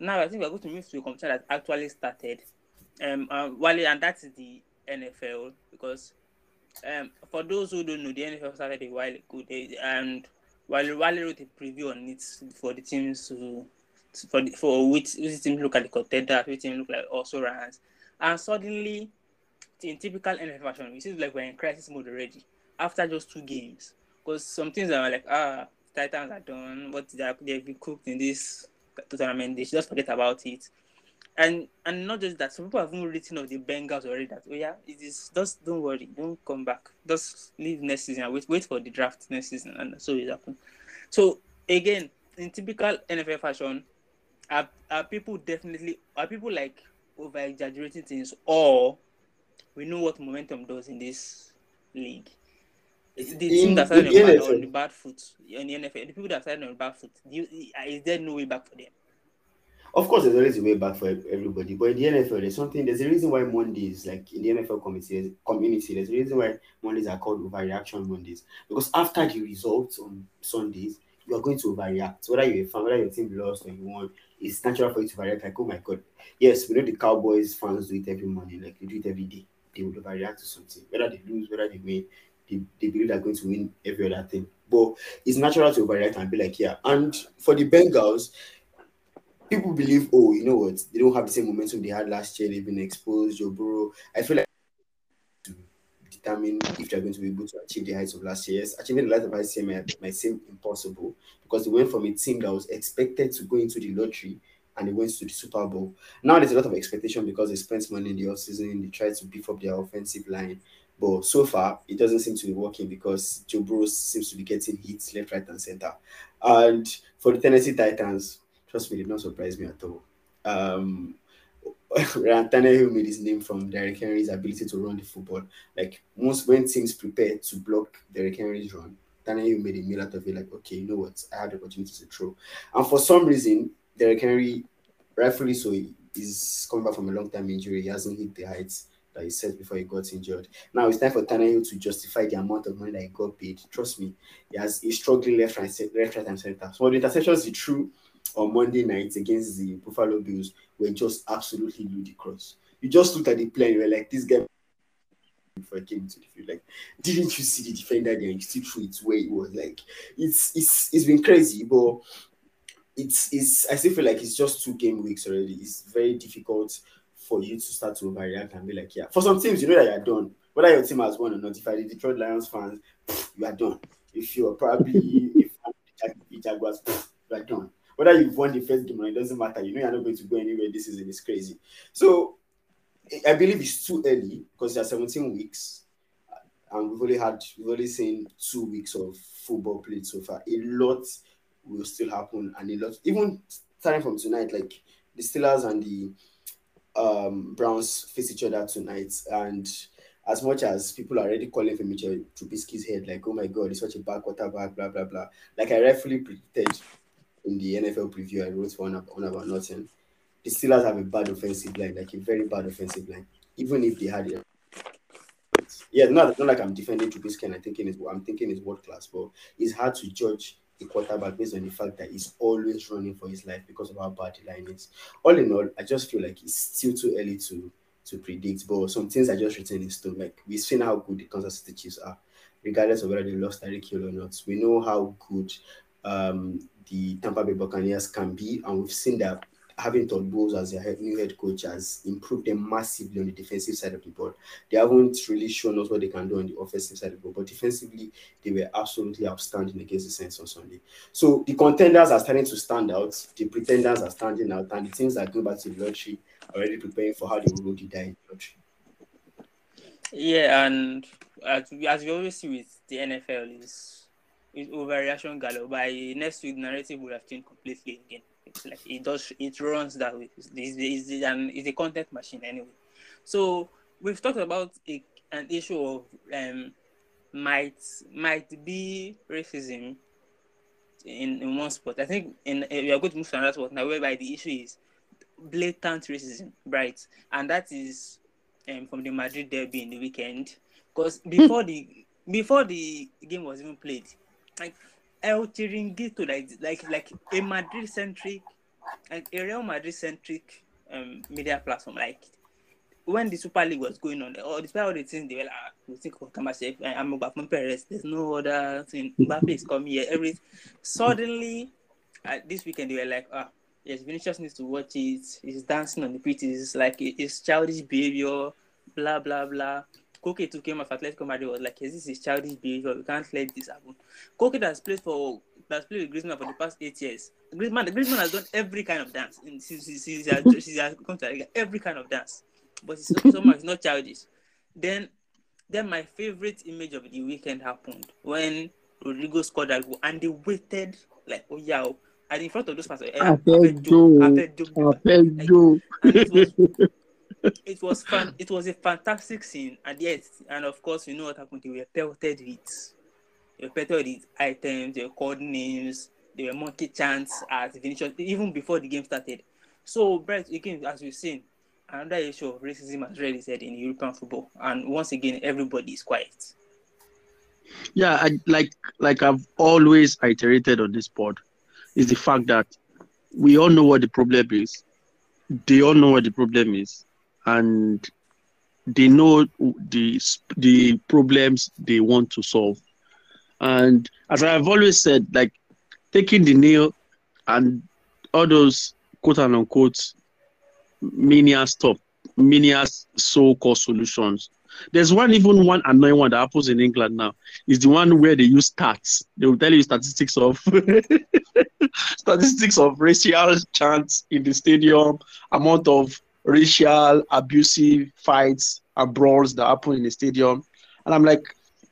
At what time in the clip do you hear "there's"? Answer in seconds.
60.24-60.36, 62.40-62.56, 62.84-63.00, 65.94-66.08, 106.38-106.52, 307.88-308.04, 394.92-395.12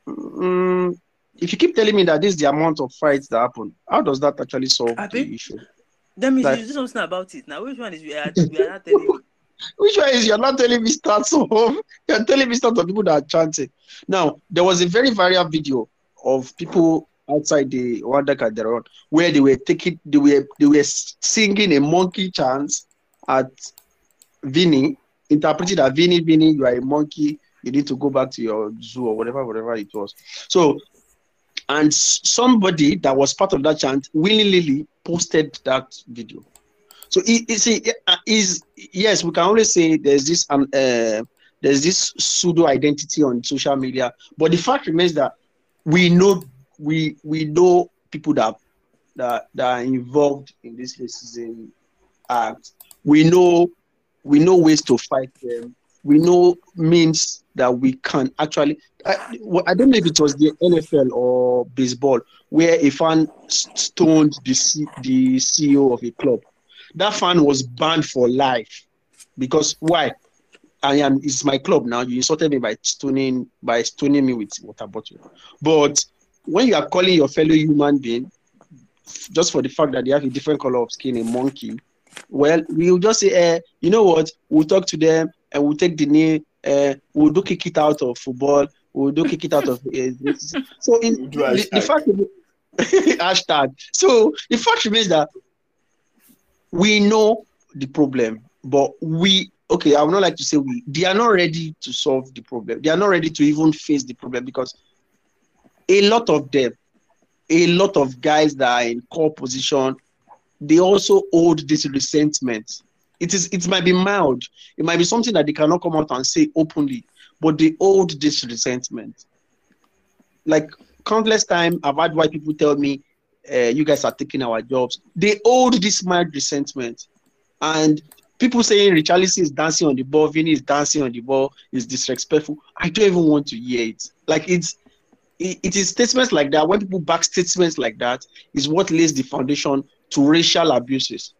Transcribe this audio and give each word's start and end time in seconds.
mm, 0.07 0.97
if 1.37 1.51
you 1.51 1.57
keep 1.57 1.75
telling 1.75 1.95
me 1.95 2.03
that 2.03 2.21
this 2.21 2.33
is 2.33 2.39
the 2.39 2.49
amount 2.49 2.79
of 2.79 2.91
fights 2.93 3.27
that 3.27 3.39
happen, 3.39 3.73
how 3.87 4.01
does 4.01 4.19
that 4.19 4.39
actually 4.39 4.67
solve 4.67 4.95
I 4.97 5.07
the 5.07 5.35
issue? 5.35 5.57
That 6.17 6.31
means 6.31 6.45
like, 6.45 6.59
you 6.59 6.65
do 6.65 6.73
something 6.73 7.01
about 7.01 7.33
it. 7.35 7.47
Now, 7.47 7.63
which 7.63 7.77
one 7.77 7.93
is 7.93 8.01
we 8.01 8.15
are, 8.15 8.33
we 8.35 8.59
are 8.59 8.69
not 8.69 8.85
telling 8.85 9.03
you? 9.03 9.23
Which 9.77 9.97
one 9.97 10.09
is 10.09 10.27
you're 10.27 10.37
not 10.37 10.55
telling 10.55 10.83
me 10.83 10.91
stats 10.91 11.33
of? 11.41 11.77
You're 12.07 12.25
telling 12.25 12.47
me 12.47 12.55
stats 12.55 12.77
of 12.77 12.85
people 12.85 13.01
that 13.03 13.11
are 13.11 13.25
chanting. 13.25 13.71
Now, 14.07 14.39
there 14.51 14.63
was 14.63 14.81
a 14.81 14.87
very 14.87 15.09
viral 15.09 15.51
video 15.51 15.89
of 16.23 16.55
people 16.57 17.09
outside 17.27 17.71
the 17.71 18.03
Wanda 18.03 18.35
Calderon 18.35 18.83
where 19.09 19.31
they 19.31 19.39
were 19.39 19.55
taking, 19.55 19.99
they 20.05 20.19
were, 20.19 20.47
they 20.59 20.67
were 20.67 20.83
singing 20.83 21.75
a 21.75 21.79
monkey 21.81 22.29
chant 22.29 22.71
at 23.27 23.49
Vinny 24.43 24.97
interpreted 25.29 25.77
that 25.79 25.95
Vinny, 25.95 26.19
Vinny, 26.19 26.51
you 26.51 26.65
are 26.65 26.75
a 26.75 26.81
monkey. 26.81 27.39
You 27.63 27.71
need 27.71 27.87
to 27.87 27.95
go 27.97 28.09
back 28.09 28.31
to 28.31 28.41
your 28.41 28.71
zoo 28.81 29.07
or 29.07 29.17
whatever, 29.17 29.45
whatever 29.45 29.73
it 29.75 29.89
was. 29.93 30.13
So, 30.47 30.79
and 31.69 31.93
somebody 31.93 32.95
that 32.97 33.15
was 33.15 33.33
part 33.33 33.53
of 33.53 33.63
that 33.63 33.79
chant 33.79 34.09
willingly 34.13 34.87
posted 35.03 35.57
that 35.65 35.93
video. 36.07 36.43
So, 37.09 37.21
you 37.25 37.57
see, 37.57 37.81
is 38.25 38.61
yes, 38.75 39.23
we 39.23 39.31
can 39.31 39.43
only 39.43 39.63
say 39.63 39.97
there's 39.97 40.27
this 40.27 40.45
um, 40.49 40.63
uh, 40.73 41.23
there's 41.61 41.83
this 41.83 42.13
pseudo 42.17 42.67
identity 42.67 43.23
on 43.23 43.43
social 43.43 43.75
media, 43.75 44.13
but 44.37 44.51
the 44.51 44.57
fact 44.57 44.87
remains 44.87 45.13
that 45.13 45.33
we 45.85 46.09
know 46.09 46.43
we 46.79 47.15
we 47.23 47.45
know 47.45 47.89
people 48.11 48.33
that 48.35 48.55
that, 49.15 49.47
that 49.55 49.65
are 49.65 49.81
involved 49.83 50.53
in 50.63 50.75
this 50.75 50.97
racism 50.97 51.67
act. 52.29 52.71
We 53.03 53.23
know 53.23 53.67
we 54.27 54.39
know 54.39 54.57
ways 54.57 54.81
to 54.83 54.97
fight 54.97 55.33
them. 55.41 55.75
We 56.03 56.19
know 56.19 56.55
means 56.75 57.43
that 57.55 57.73
we 57.73 57.93
can 57.93 58.31
actually. 58.39 58.79
I, 59.05 59.37
I 59.67 59.73
don't 59.73 59.89
know 59.89 59.97
if 59.97 60.05
it 60.05 60.19
was 60.19 60.35
the 60.35 60.51
NFL 60.61 61.11
or 61.11 61.65
baseball 61.65 62.19
where 62.49 62.77
a 62.79 62.89
fan 62.89 63.29
stoned 63.47 64.37
the, 64.43 64.53
C, 64.53 64.85
the 65.01 65.37
CEO 65.37 65.93
of 65.93 66.03
a 66.03 66.11
club. 66.11 66.41
That 66.95 67.13
fan 67.13 67.43
was 67.43 67.63
banned 67.63 68.05
for 68.05 68.29
life 68.29 68.85
because 69.37 69.75
why? 69.79 70.13
I 70.83 70.95
am 70.95 71.19
it's 71.23 71.43
my 71.43 71.57
club 71.57 71.85
now. 71.85 72.01
You 72.01 72.17
insulted 72.17 72.51
me 72.51 72.59
by 72.59 72.77
stoning 72.81 73.49
by 73.63 73.81
stoning 73.81 74.25
me 74.25 74.33
with 74.33 74.51
water 74.61 74.87
bottle. 74.87 75.31
But 75.61 76.03
when 76.45 76.67
you 76.67 76.75
are 76.75 76.87
calling 76.87 77.15
your 77.15 77.27
fellow 77.27 77.53
human 77.53 77.97
being 77.97 78.31
just 79.31 79.51
for 79.51 79.61
the 79.61 79.69
fact 79.69 79.93
that 79.93 80.05
they 80.05 80.11
have 80.11 80.23
a 80.23 80.29
different 80.29 80.59
color 80.59 80.81
of 80.81 80.91
skin, 80.91 81.17
a 81.17 81.23
monkey, 81.23 81.77
well, 82.29 82.61
we'll 82.69 82.97
just 82.97 83.19
say, 83.21 83.55
uh, 83.55 83.59
you 83.81 83.89
know 83.89 84.03
what, 84.03 84.29
we'll 84.49 84.67
talk 84.67 84.85
to 84.87 84.97
them 84.97 85.31
and 85.51 85.63
we'll 85.63 85.77
take 85.77 85.97
the 85.97 86.05
knee, 86.05 86.43
uh, 86.65 86.95
we'll 87.13 87.31
do 87.31 87.41
kick 87.41 87.65
it 87.65 87.77
out 87.77 88.01
of 88.01 88.17
football, 88.17 88.67
we'll 88.93 89.11
do 89.11 89.23
kick 89.25 89.45
it 89.45 89.53
out 89.53 89.67
of. 89.67 89.79
Uh, 89.87 90.33
so, 90.79 90.99
in 90.99 91.29
the, 91.29 91.67
the 91.71 91.81
fact 91.81 92.07
hashtag. 93.19 93.73
So, 93.93 94.33
the 94.49 94.57
fact 94.57 94.85
remains 94.85 95.09
that 95.09 95.29
we 96.71 96.99
know 96.99 97.45
the 97.75 97.87
problem, 97.87 98.41
but 98.63 98.91
we 99.01 99.51
okay, 99.69 99.95
I 99.95 100.01
would 100.01 100.11
not 100.11 100.21
like 100.21 100.35
to 100.37 100.43
say 100.43 100.57
we 100.57 100.83
they 100.87 101.05
are 101.05 101.13
not 101.13 101.27
ready 101.27 101.75
to 101.81 101.93
solve 101.93 102.33
the 102.33 102.41
problem. 102.41 102.81
They 102.81 102.89
are 102.89 102.97
not 102.97 103.09
ready 103.09 103.29
to 103.29 103.43
even 103.43 103.73
face 103.73 104.03
the 104.03 104.13
problem 104.13 104.45
because 104.45 104.75
a 105.89 106.07
lot 106.09 106.29
of 106.29 106.51
them, 106.51 106.73
a 107.49 107.67
lot 107.67 107.97
of 107.97 108.19
guys 108.21 108.55
that 108.55 108.69
are 108.69 108.87
in 108.89 109.01
core 109.09 109.33
position 109.33 109.95
they 110.59 110.79
also 110.79 111.23
hold 111.31 111.67
this 111.67 111.85
resentment. 111.87 112.71
It 113.19 113.33
is 113.33 113.47
it 113.51 113.67
might 113.67 113.85
be 113.85 113.93
mild, 113.93 114.43
it 114.77 114.85
might 114.85 114.97
be 114.97 115.03
something 115.03 115.33
that 115.33 115.45
they 115.45 115.53
cannot 115.53 115.81
come 115.81 115.95
out 115.95 116.11
and 116.11 116.25
say 116.25 116.49
openly, 116.55 117.03
but 117.41 117.57
they 117.57 117.75
hold 117.79 118.19
this 118.21 118.43
resentment. 118.45 119.25
Like 120.45 120.69
countless 121.05 121.45
time, 121.45 121.79
I've 121.83 121.97
had 121.97 122.15
white 122.15 122.31
people 122.31 122.53
tell 122.53 122.75
me, 122.75 123.01
uh, 123.51 123.71
"You 123.73 123.83
guys 123.83 124.05
are 124.05 124.13
taking 124.13 124.43
our 124.43 124.61
jobs." 124.61 124.99
They 125.15 125.39
hold 125.43 125.81
this 125.81 126.03
mild 126.03 126.33
resentment, 126.33 127.07
and 127.61 128.01
people 128.39 128.63
saying 128.63 128.93
Richarlison 128.93 129.41
is 129.43 129.51
dancing 129.51 129.87
on 129.87 129.95
the 129.95 130.03
ball, 130.03 130.27
Vinny 130.27 130.51
is 130.51 130.61
dancing 130.61 131.01
on 131.01 131.11
the 131.11 131.21
ball, 131.21 131.53
is 131.71 131.85
disrespectful. 131.85 132.57
I 132.77 132.89
don't 132.89 133.05
even 133.07 133.23
want 133.23 133.47
to 133.47 133.57
hear 133.57 133.89
it. 133.89 134.03
Like 134.27 134.47
it's 134.49 134.75
it, 135.39 135.59
it 135.63 135.75
is 135.75 135.89
statements 135.89 136.31
like 136.31 136.51
that. 136.51 136.67
When 136.67 136.79
people 136.79 136.99
back 136.99 137.23
statements 137.23 137.77
like 137.77 137.97
that, 137.99 138.25
is 138.53 138.67
what 138.67 138.91
lays 138.91 139.13
the 139.13 139.23
foundation 139.23 139.83
to 140.11 140.27
racial 140.27 140.71
abuses. 140.71 141.33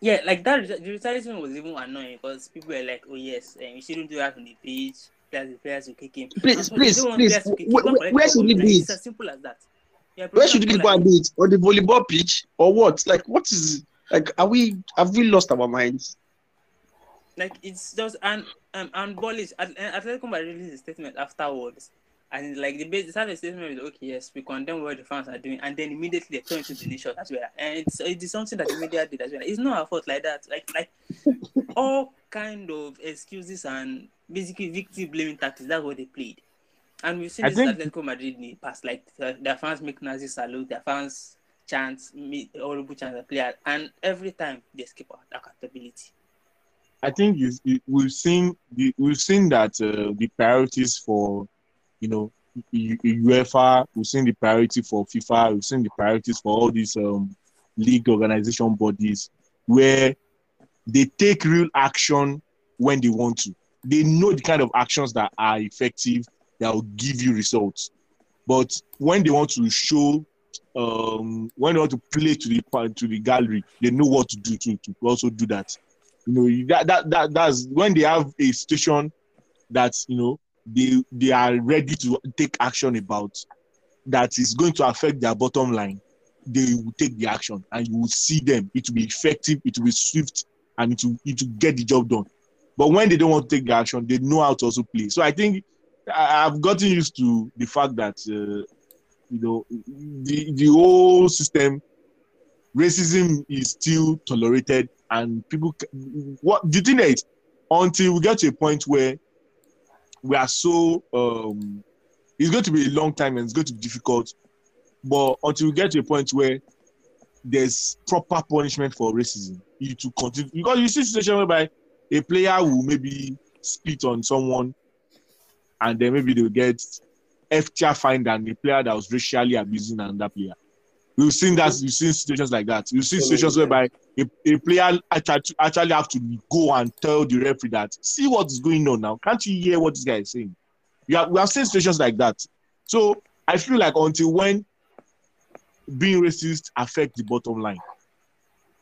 Yeah, 0.00 0.20
like 0.24 0.44
that. 0.44 0.66
The 0.66 0.90
retaliation 0.90 1.40
was 1.40 1.54
even 1.54 1.76
annoying 1.76 2.18
because 2.20 2.48
people 2.48 2.70
were 2.74 2.82
like, 2.82 3.04
"Oh 3.10 3.16
yes, 3.16 3.56
um, 3.60 3.76
you 3.76 3.82
shouldn't 3.82 4.08
do 4.08 4.16
that 4.16 4.36
on 4.36 4.44
the 4.44 4.56
page. 4.64 4.96
Players, 5.30 5.50
the 5.50 5.58
players 5.58 5.86
will 5.88 5.94
kick 5.94 6.16
him." 6.16 6.28
Please, 6.40 6.70
please, 6.70 7.04
please. 7.04 7.38
Where, 7.68 7.84
where, 7.84 8.12
where 8.12 8.28
should 8.28 8.46
we 8.46 8.54
it? 8.54 8.64
It's 8.64 8.90
as 8.90 9.02
simple 9.02 9.28
as 9.28 9.40
that. 9.40 9.58
Yeah, 10.16 10.28
where 10.32 10.48
should 10.48 10.70
we 10.70 10.78
go 10.78 10.88
and 10.88 11.04
do 11.04 11.10
it? 11.10 11.30
On 11.38 11.50
the 11.50 11.56
volleyball 11.58 12.06
pitch 12.08 12.46
or 12.56 12.72
what? 12.72 13.06
Like, 13.06 13.28
what 13.28 13.50
is 13.52 13.84
like? 14.10 14.30
Are 14.38 14.46
we 14.46 14.76
have 14.96 15.14
we 15.14 15.24
lost 15.24 15.52
our 15.52 15.68
minds? 15.68 16.16
Like 17.36 17.56
it's 17.62 17.92
just 17.92 18.16
and 18.22 18.44
um 18.72 18.90
and 18.94 19.16
Bollish. 19.16 19.52
Atletico 19.58 20.30
Madrid 20.30 20.56
released 20.56 20.74
a 20.74 20.78
statement 20.78 21.16
afterwards 21.16 21.90
and 22.32 22.56
like 22.56 22.78
the 22.78 22.84
base, 22.84 23.06
the 23.06 23.12
started 23.12 23.36
statement 23.36 23.72
is 23.72 23.80
okay, 23.80 24.06
yes, 24.06 24.30
we 24.34 24.42
condemn 24.42 24.82
what 24.82 24.96
the 24.96 25.04
fans 25.04 25.28
are 25.28 25.38
doing, 25.38 25.58
and 25.62 25.76
then 25.76 25.90
immediately 25.90 26.38
they 26.38 26.42
turn 26.42 26.58
into 26.58 26.74
the 26.74 26.86
nation 26.86 27.12
as 27.18 27.30
well. 27.30 27.40
And 27.58 27.78
it's 27.78 28.00
it's 28.00 28.30
something 28.30 28.58
that 28.58 28.68
the 28.68 28.76
media 28.76 29.06
did 29.06 29.20
as 29.20 29.32
well. 29.32 29.42
It's 29.44 29.58
not 29.58 29.78
our 29.78 29.86
fault 29.86 30.06
like 30.06 30.22
that. 30.22 30.46
Like 30.48 30.70
like 30.74 30.90
all 31.76 32.12
kind 32.30 32.70
of 32.70 32.98
excuses 33.02 33.64
and 33.64 34.08
basically 34.30 34.70
victim 34.70 35.08
blaming 35.08 35.36
tactics. 35.36 35.68
That's 35.68 35.84
what 35.84 35.96
they 35.96 36.06
played. 36.06 36.40
And 37.02 37.18
we've 37.18 37.32
seen 37.32 37.46
I 37.46 37.48
this 37.48 37.58
think... 37.58 37.78
Atletico 37.78 38.04
Madrid 38.04 38.34
in 38.34 38.42
the 38.42 38.54
past, 38.54 38.84
like 38.84 39.04
their 39.16 39.56
fans 39.56 39.80
make 39.80 40.02
Nazi 40.02 40.26
salute, 40.28 40.68
their 40.68 40.80
fans 40.80 41.36
chance, 41.66 42.12
make 42.14 42.50
horrible 42.54 42.94
chance 42.94 43.16
at 43.16 43.28
players, 43.28 43.54
and 43.64 43.90
every 44.02 44.32
time 44.32 44.62
they 44.74 44.82
escape 44.82 45.10
accountability. 45.32 46.12
I 47.02 47.10
think 47.10 47.38
you, 47.38 47.50
you, 47.64 47.80
we've 47.86 48.12
seen 48.12 48.54
we've 48.98 49.16
seen 49.16 49.48
that 49.48 49.80
uh, 49.80 50.12
the 50.14 50.28
priorities 50.36 50.98
for 50.98 51.48
you 52.00 52.08
know 52.08 52.32
UEFA, 52.74 53.86
we've 53.94 54.06
seen 54.06 54.24
the 54.24 54.32
priority 54.32 54.82
for 54.82 55.06
FIFA, 55.06 55.54
we've 55.54 55.64
seen 55.64 55.82
the 55.82 55.90
priorities 55.90 56.40
for 56.40 56.52
all 56.52 56.70
these 56.70 56.96
um, 56.96 57.34
league 57.76 58.08
organization 58.08 58.74
bodies 58.74 59.30
where 59.66 60.14
they 60.86 61.04
take 61.04 61.44
real 61.44 61.68
action 61.74 62.42
when 62.78 63.00
they 63.00 63.08
want 63.08 63.38
to. 63.38 63.54
They 63.84 64.02
know 64.02 64.32
the 64.32 64.42
kind 64.42 64.62
of 64.62 64.70
actions 64.74 65.12
that 65.14 65.32
are 65.38 65.58
effective 65.58 66.24
that 66.58 66.74
will 66.74 66.82
give 66.82 67.22
you 67.22 67.34
results. 67.34 67.90
But 68.46 68.72
when 68.98 69.22
they 69.22 69.30
want 69.30 69.50
to 69.50 69.70
show, 69.70 70.24
um, 70.76 71.50
when 71.56 71.74
they 71.74 71.78
want 71.78 71.92
to 71.92 72.00
play 72.12 72.34
to 72.34 72.48
the 72.48 72.62
to 72.96 73.08
the 73.08 73.18
gallery, 73.20 73.62
they 73.80 73.90
know 73.90 74.06
what 74.06 74.28
to 74.30 74.36
do 74.36 74.56
to, 74.56 74.76
to 74.76 74.94
also 75.02 75.30
do 75.30 75.46
that. 75.46 75.76
You 76.26 76.32
know 76.32 76.66
that, 76.68 76.86
that 76.88 77.10
that 77.10 77.32
that's 77.32 77.66
when 77.68 77.94
they 77.94 78.02
have 78.02 78.34
a 78.38 78.52
situation 78.52 79.12
that 79.70 79.94
you 80.08 80.16
know 80.16 80.40
they 80.66 81.02
they 81.12 81.32
are 81.32 81.60
ready 81.60 81.94
to 81.94 82.18
take 82.36 82.56
action 82.60 82.96
about 82.96 83.36
that 84.06 84.38
is 84.38 84.54
going 84.54 84.72
to 84.72 84.86
affect 84.86 85.20
their 85.20 85.34
bottom 85.34 85.72
line 85.72 86.00
they 86.46 86.74
will 86.74 86.92
take 86.98 87.16
the 87.18 87.26
action 87.26 87.62
and 87.72 87.86
you 87.86 87.98
will 87.98 88.08
see 88.08 88.40
them. 88.40 88.70
It 88.74 88.88
will 88.88 88.94
be 88.94 89.04
effective 89.04 89.60
it 89.64 89.78
will 89.78 89.86
be 89.86 89.90
swift 89.92 90.46
and 90.78 90.92
it 90.92 91.04
will, 91.04 91.16
it 91.24 91.40
will 91.40 91.48
get 91.58 91.76
the 91.76 91.84
job 91.84 92.08
done. 92.08 92.24
But 92.76 92.88
when 92.88 93.08
they 93.08 93.16
don't 93.16 93.30
want 93.30 93.48
to 93.50 93.56
take 93.56 93.66
the 93.66 93.74
action 93.74 94.06
they 94.06 94.18
know 94.18 94.40
how 94.40 94.54
to 94.54 94.64
also 94.66 94.82
play. 94.82 95.08
So 95.08 95.22
i 95.22 95.30
think 95.30 95.64
I, 96.12 96.44
have 96.44 96.60
gotten 96.60 96.88
used 96.88 97.16
to 97.18 97.50
the 97.56 97.66
fact 97.66 97.96
that 97.96 98.16
uh, 98.28 98.64
you 99.30 99.40
know 99.40 99.66
the 99.70 100.52
the 100.54 100.66
whole 100.66 101.28
system 101.28 101.80
racism 102.76 103.44
is 103.48 103.72
still 103.72 104.16
tolerated 104.28 104.88
and 105.10 105.48
people 105.48 105.74
what 106.40 106.62
you 106.72 106.80
think 106.80 107.00
that 107.00 107.22
until 107.70 108.14
we 108.14 108.20
get 108.20 108.38
to 108.38 108.48
a 108.48 108.52
point 108.52 108.84
where 108.84 109.16
we 110.22 110.36
are 110.36 110.48
so 110.48 111.02
um 111.12 111.82
it's 112.38 112.50
going 112.50 112.64
to 112.64 112.70
be 112.70 112.86
a 112.86 112.90
long 112.90 113.12
time 113.12 113.36
and 113.36 113.44
it's 113.44 113.52
going 113.52 113.66
to 113.66 113.74
be 113.74 113.80
difficult 113.80 114.32
but 115.04 115.36
until 115.42 115.68
we 115.68 115.72
get 115.72 115.90
to 115.90 116.00
a 116.00 116.02
point 116.02 116.30
where 116.32 116.58
there's 117.44 117.96
proper 118.06 118.42
punishment 118.48 118.94
for 118.94 119.12
racism 119.12 119.60
you 119.78 119.94
to 119.94 120.10
continue 120.18 120.50
because 120.52 120.78
you 120.78 120.88
see 120.88 121.02
situation 121.02 121.36
whereby 121.36 121.68
a 122.12 122.20
player 122.22 122.62
will 122.62 122.82
maybe 122.82 123.36
spit 123.62 124.04
on 124.04 124.22
someone 124.22 124.74
and 125.80 125.98
then 125.98 126.12
maybe 126.12 126.34
they'll 126.34 126.48
get 126.48 126.82
FTR 127.50 127.96
fined 127.96 128.28
and 128.28 128.48
a 128.48 128.54
player 128.54 128.82
that 128.82 128.94
was 128.94 129.10
racially 129.10 129.56
abusing 129.56 129.98
another 129.98 130.28
player. 130.28 130.52
We've 131.20 131.34
seen 131.34 131.54
that. 131.56 131.74
We've 131.82 131.92
seen 131.92 132.14
situations 132.14 132.50
like 132.50 132.66
that. 132.66 132.88
We've 132.92 133.04
seen 133.04 133.20
situations 133.20 133.56
whereby 133.56 133.90
a, 134.18 134.24
a 134.46 134.58
player 134.58 134.98
actually, 135.10 135.54
actually 135.58 135.92
have 135.92 136.08
to 136.08 136.38
go 136.50 136.72
and 136.72 136.90
tell 136.96 137.26
the 137.26 137.38
referee 137.38 137.70
that 137.70 137.94
see 138.00 138.26
what 138.26 138.46
is 138.46 138.58
going 138.58 138.88
on 138.88 139.02
now. 139.02 139.18
Can't 139.22 139.44
you 139.44 139.60
hear 139.60 139.78
what 139.78 139.94
this 139.94 140.04
guy 140.04 140.16
is 140.16 140.30
saying? 140.30 140.56
We 141.06 141.16
have, 141.16 141.28
we 141.30 141.38
have 141.38 141.50
seen 141.50 141.66
situations 141.66 142.00
like 142.00 142.16
that. 142.16 142.42
So 142.86 143.22
I 143.46 143.58
feel 143.58 143.78
like 143.78 143.94
until 143.96 144.32
when 144.32 144.64
being 145.98 146.22
racist 146.22 146.70
affect 146.76 147.16
the 147.16 147.24
bottom 147.24 147.60
line. 147.60 147.78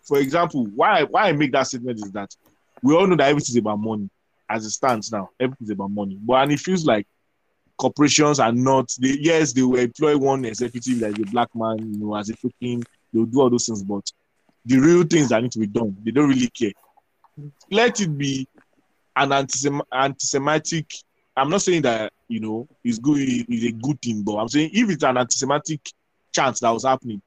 For 0.03 0.19
example, 0.19 0.67
why 0.77 1.03
why 1.03 1.29
I 1.29 1.33
make 1.33 1.53
that 1.53 1.67
statement 1.67 1.99
is 1.99 2.13
that 2.13 2.31
we 2.83 2.95
all 2.95 3.07
know 3.07 3.17
that 3.17 3.29
everything 3.29 3.55
is 3.55 3.57
about 3.57 3.81
money 3.81 4.09
as 4.49 4.65
it 4.65 4.71
stands 4.71 5.11
now. 5.11 5.31
Everything 5.41 5.65
is 5.65 5.71
about 5.71 5.91
money, 5.91 6.17
but 6.21 6.35
and 6.35 6.53
it 6.53 6.61
feels 6.61 6.87
like 6.87 7.07
corporations 7.79 8.41
are 8.41 8.53
not. 8.53 8.93
They, 9.01 9.17
yes, 9.21 9.53
they 9.53 9.63
will 9.63 9.79
employ 9.79 10.17
one 10.17 10.45
executive 10.45 10.99
like 11.01 11.19
a 11.19 11.25
black 11.25 11.49
man, 11.55 11.79
you 11.79 11.99
know, 11.99 12.17
as 12.17 12.29
a 12.29 12.35
token. 12.35 12.87
They'll 13.13 13.25
do 13.25 13.41
all 13.41 13.51
those 13.51 13.67
things, 13.67 13.83
but 13.83 14.11
the 14.67 14.79
real 14.79 15.05
things 15.05 15.31
that 15.31 15.43
need 15.43 15.53
to 15.53 15.59
be 15.59 15.67
done, 15.67 15.97
they 16.05 16.11
don't 16.11 16.29
really 16.29 16.49
care. 16.49 16.73
Let 17.71 18.01
it 18.01 18.19
be 18.19 18.47
an 19.17 19.33
anti 19.33 19.69
anti-Semitic. 19.93 20.87
I'm 21.37 21.51
not 21.51 21.63
saying 21.63 21.83
that 21.83 22.13
you 22.29 22.41
know 22.41 22.69
it's 22.85 22.99
good, 22.99 23.19
is 23.19 23.65
a 23.65 23.73
good 23.73 24.03
thing, 24.03 24.23
but 24.23 24.37
I'm 24.37 24.49
saying 24.49 24.71
if 24.73 24.91
it's 24.91 25.05
an 25.05 25.17
anti-Semitic 25.17 25.81
chant 26.35 26.61
that 26.61 26.71
was 26.71 26.85
happening, 26.85 27.23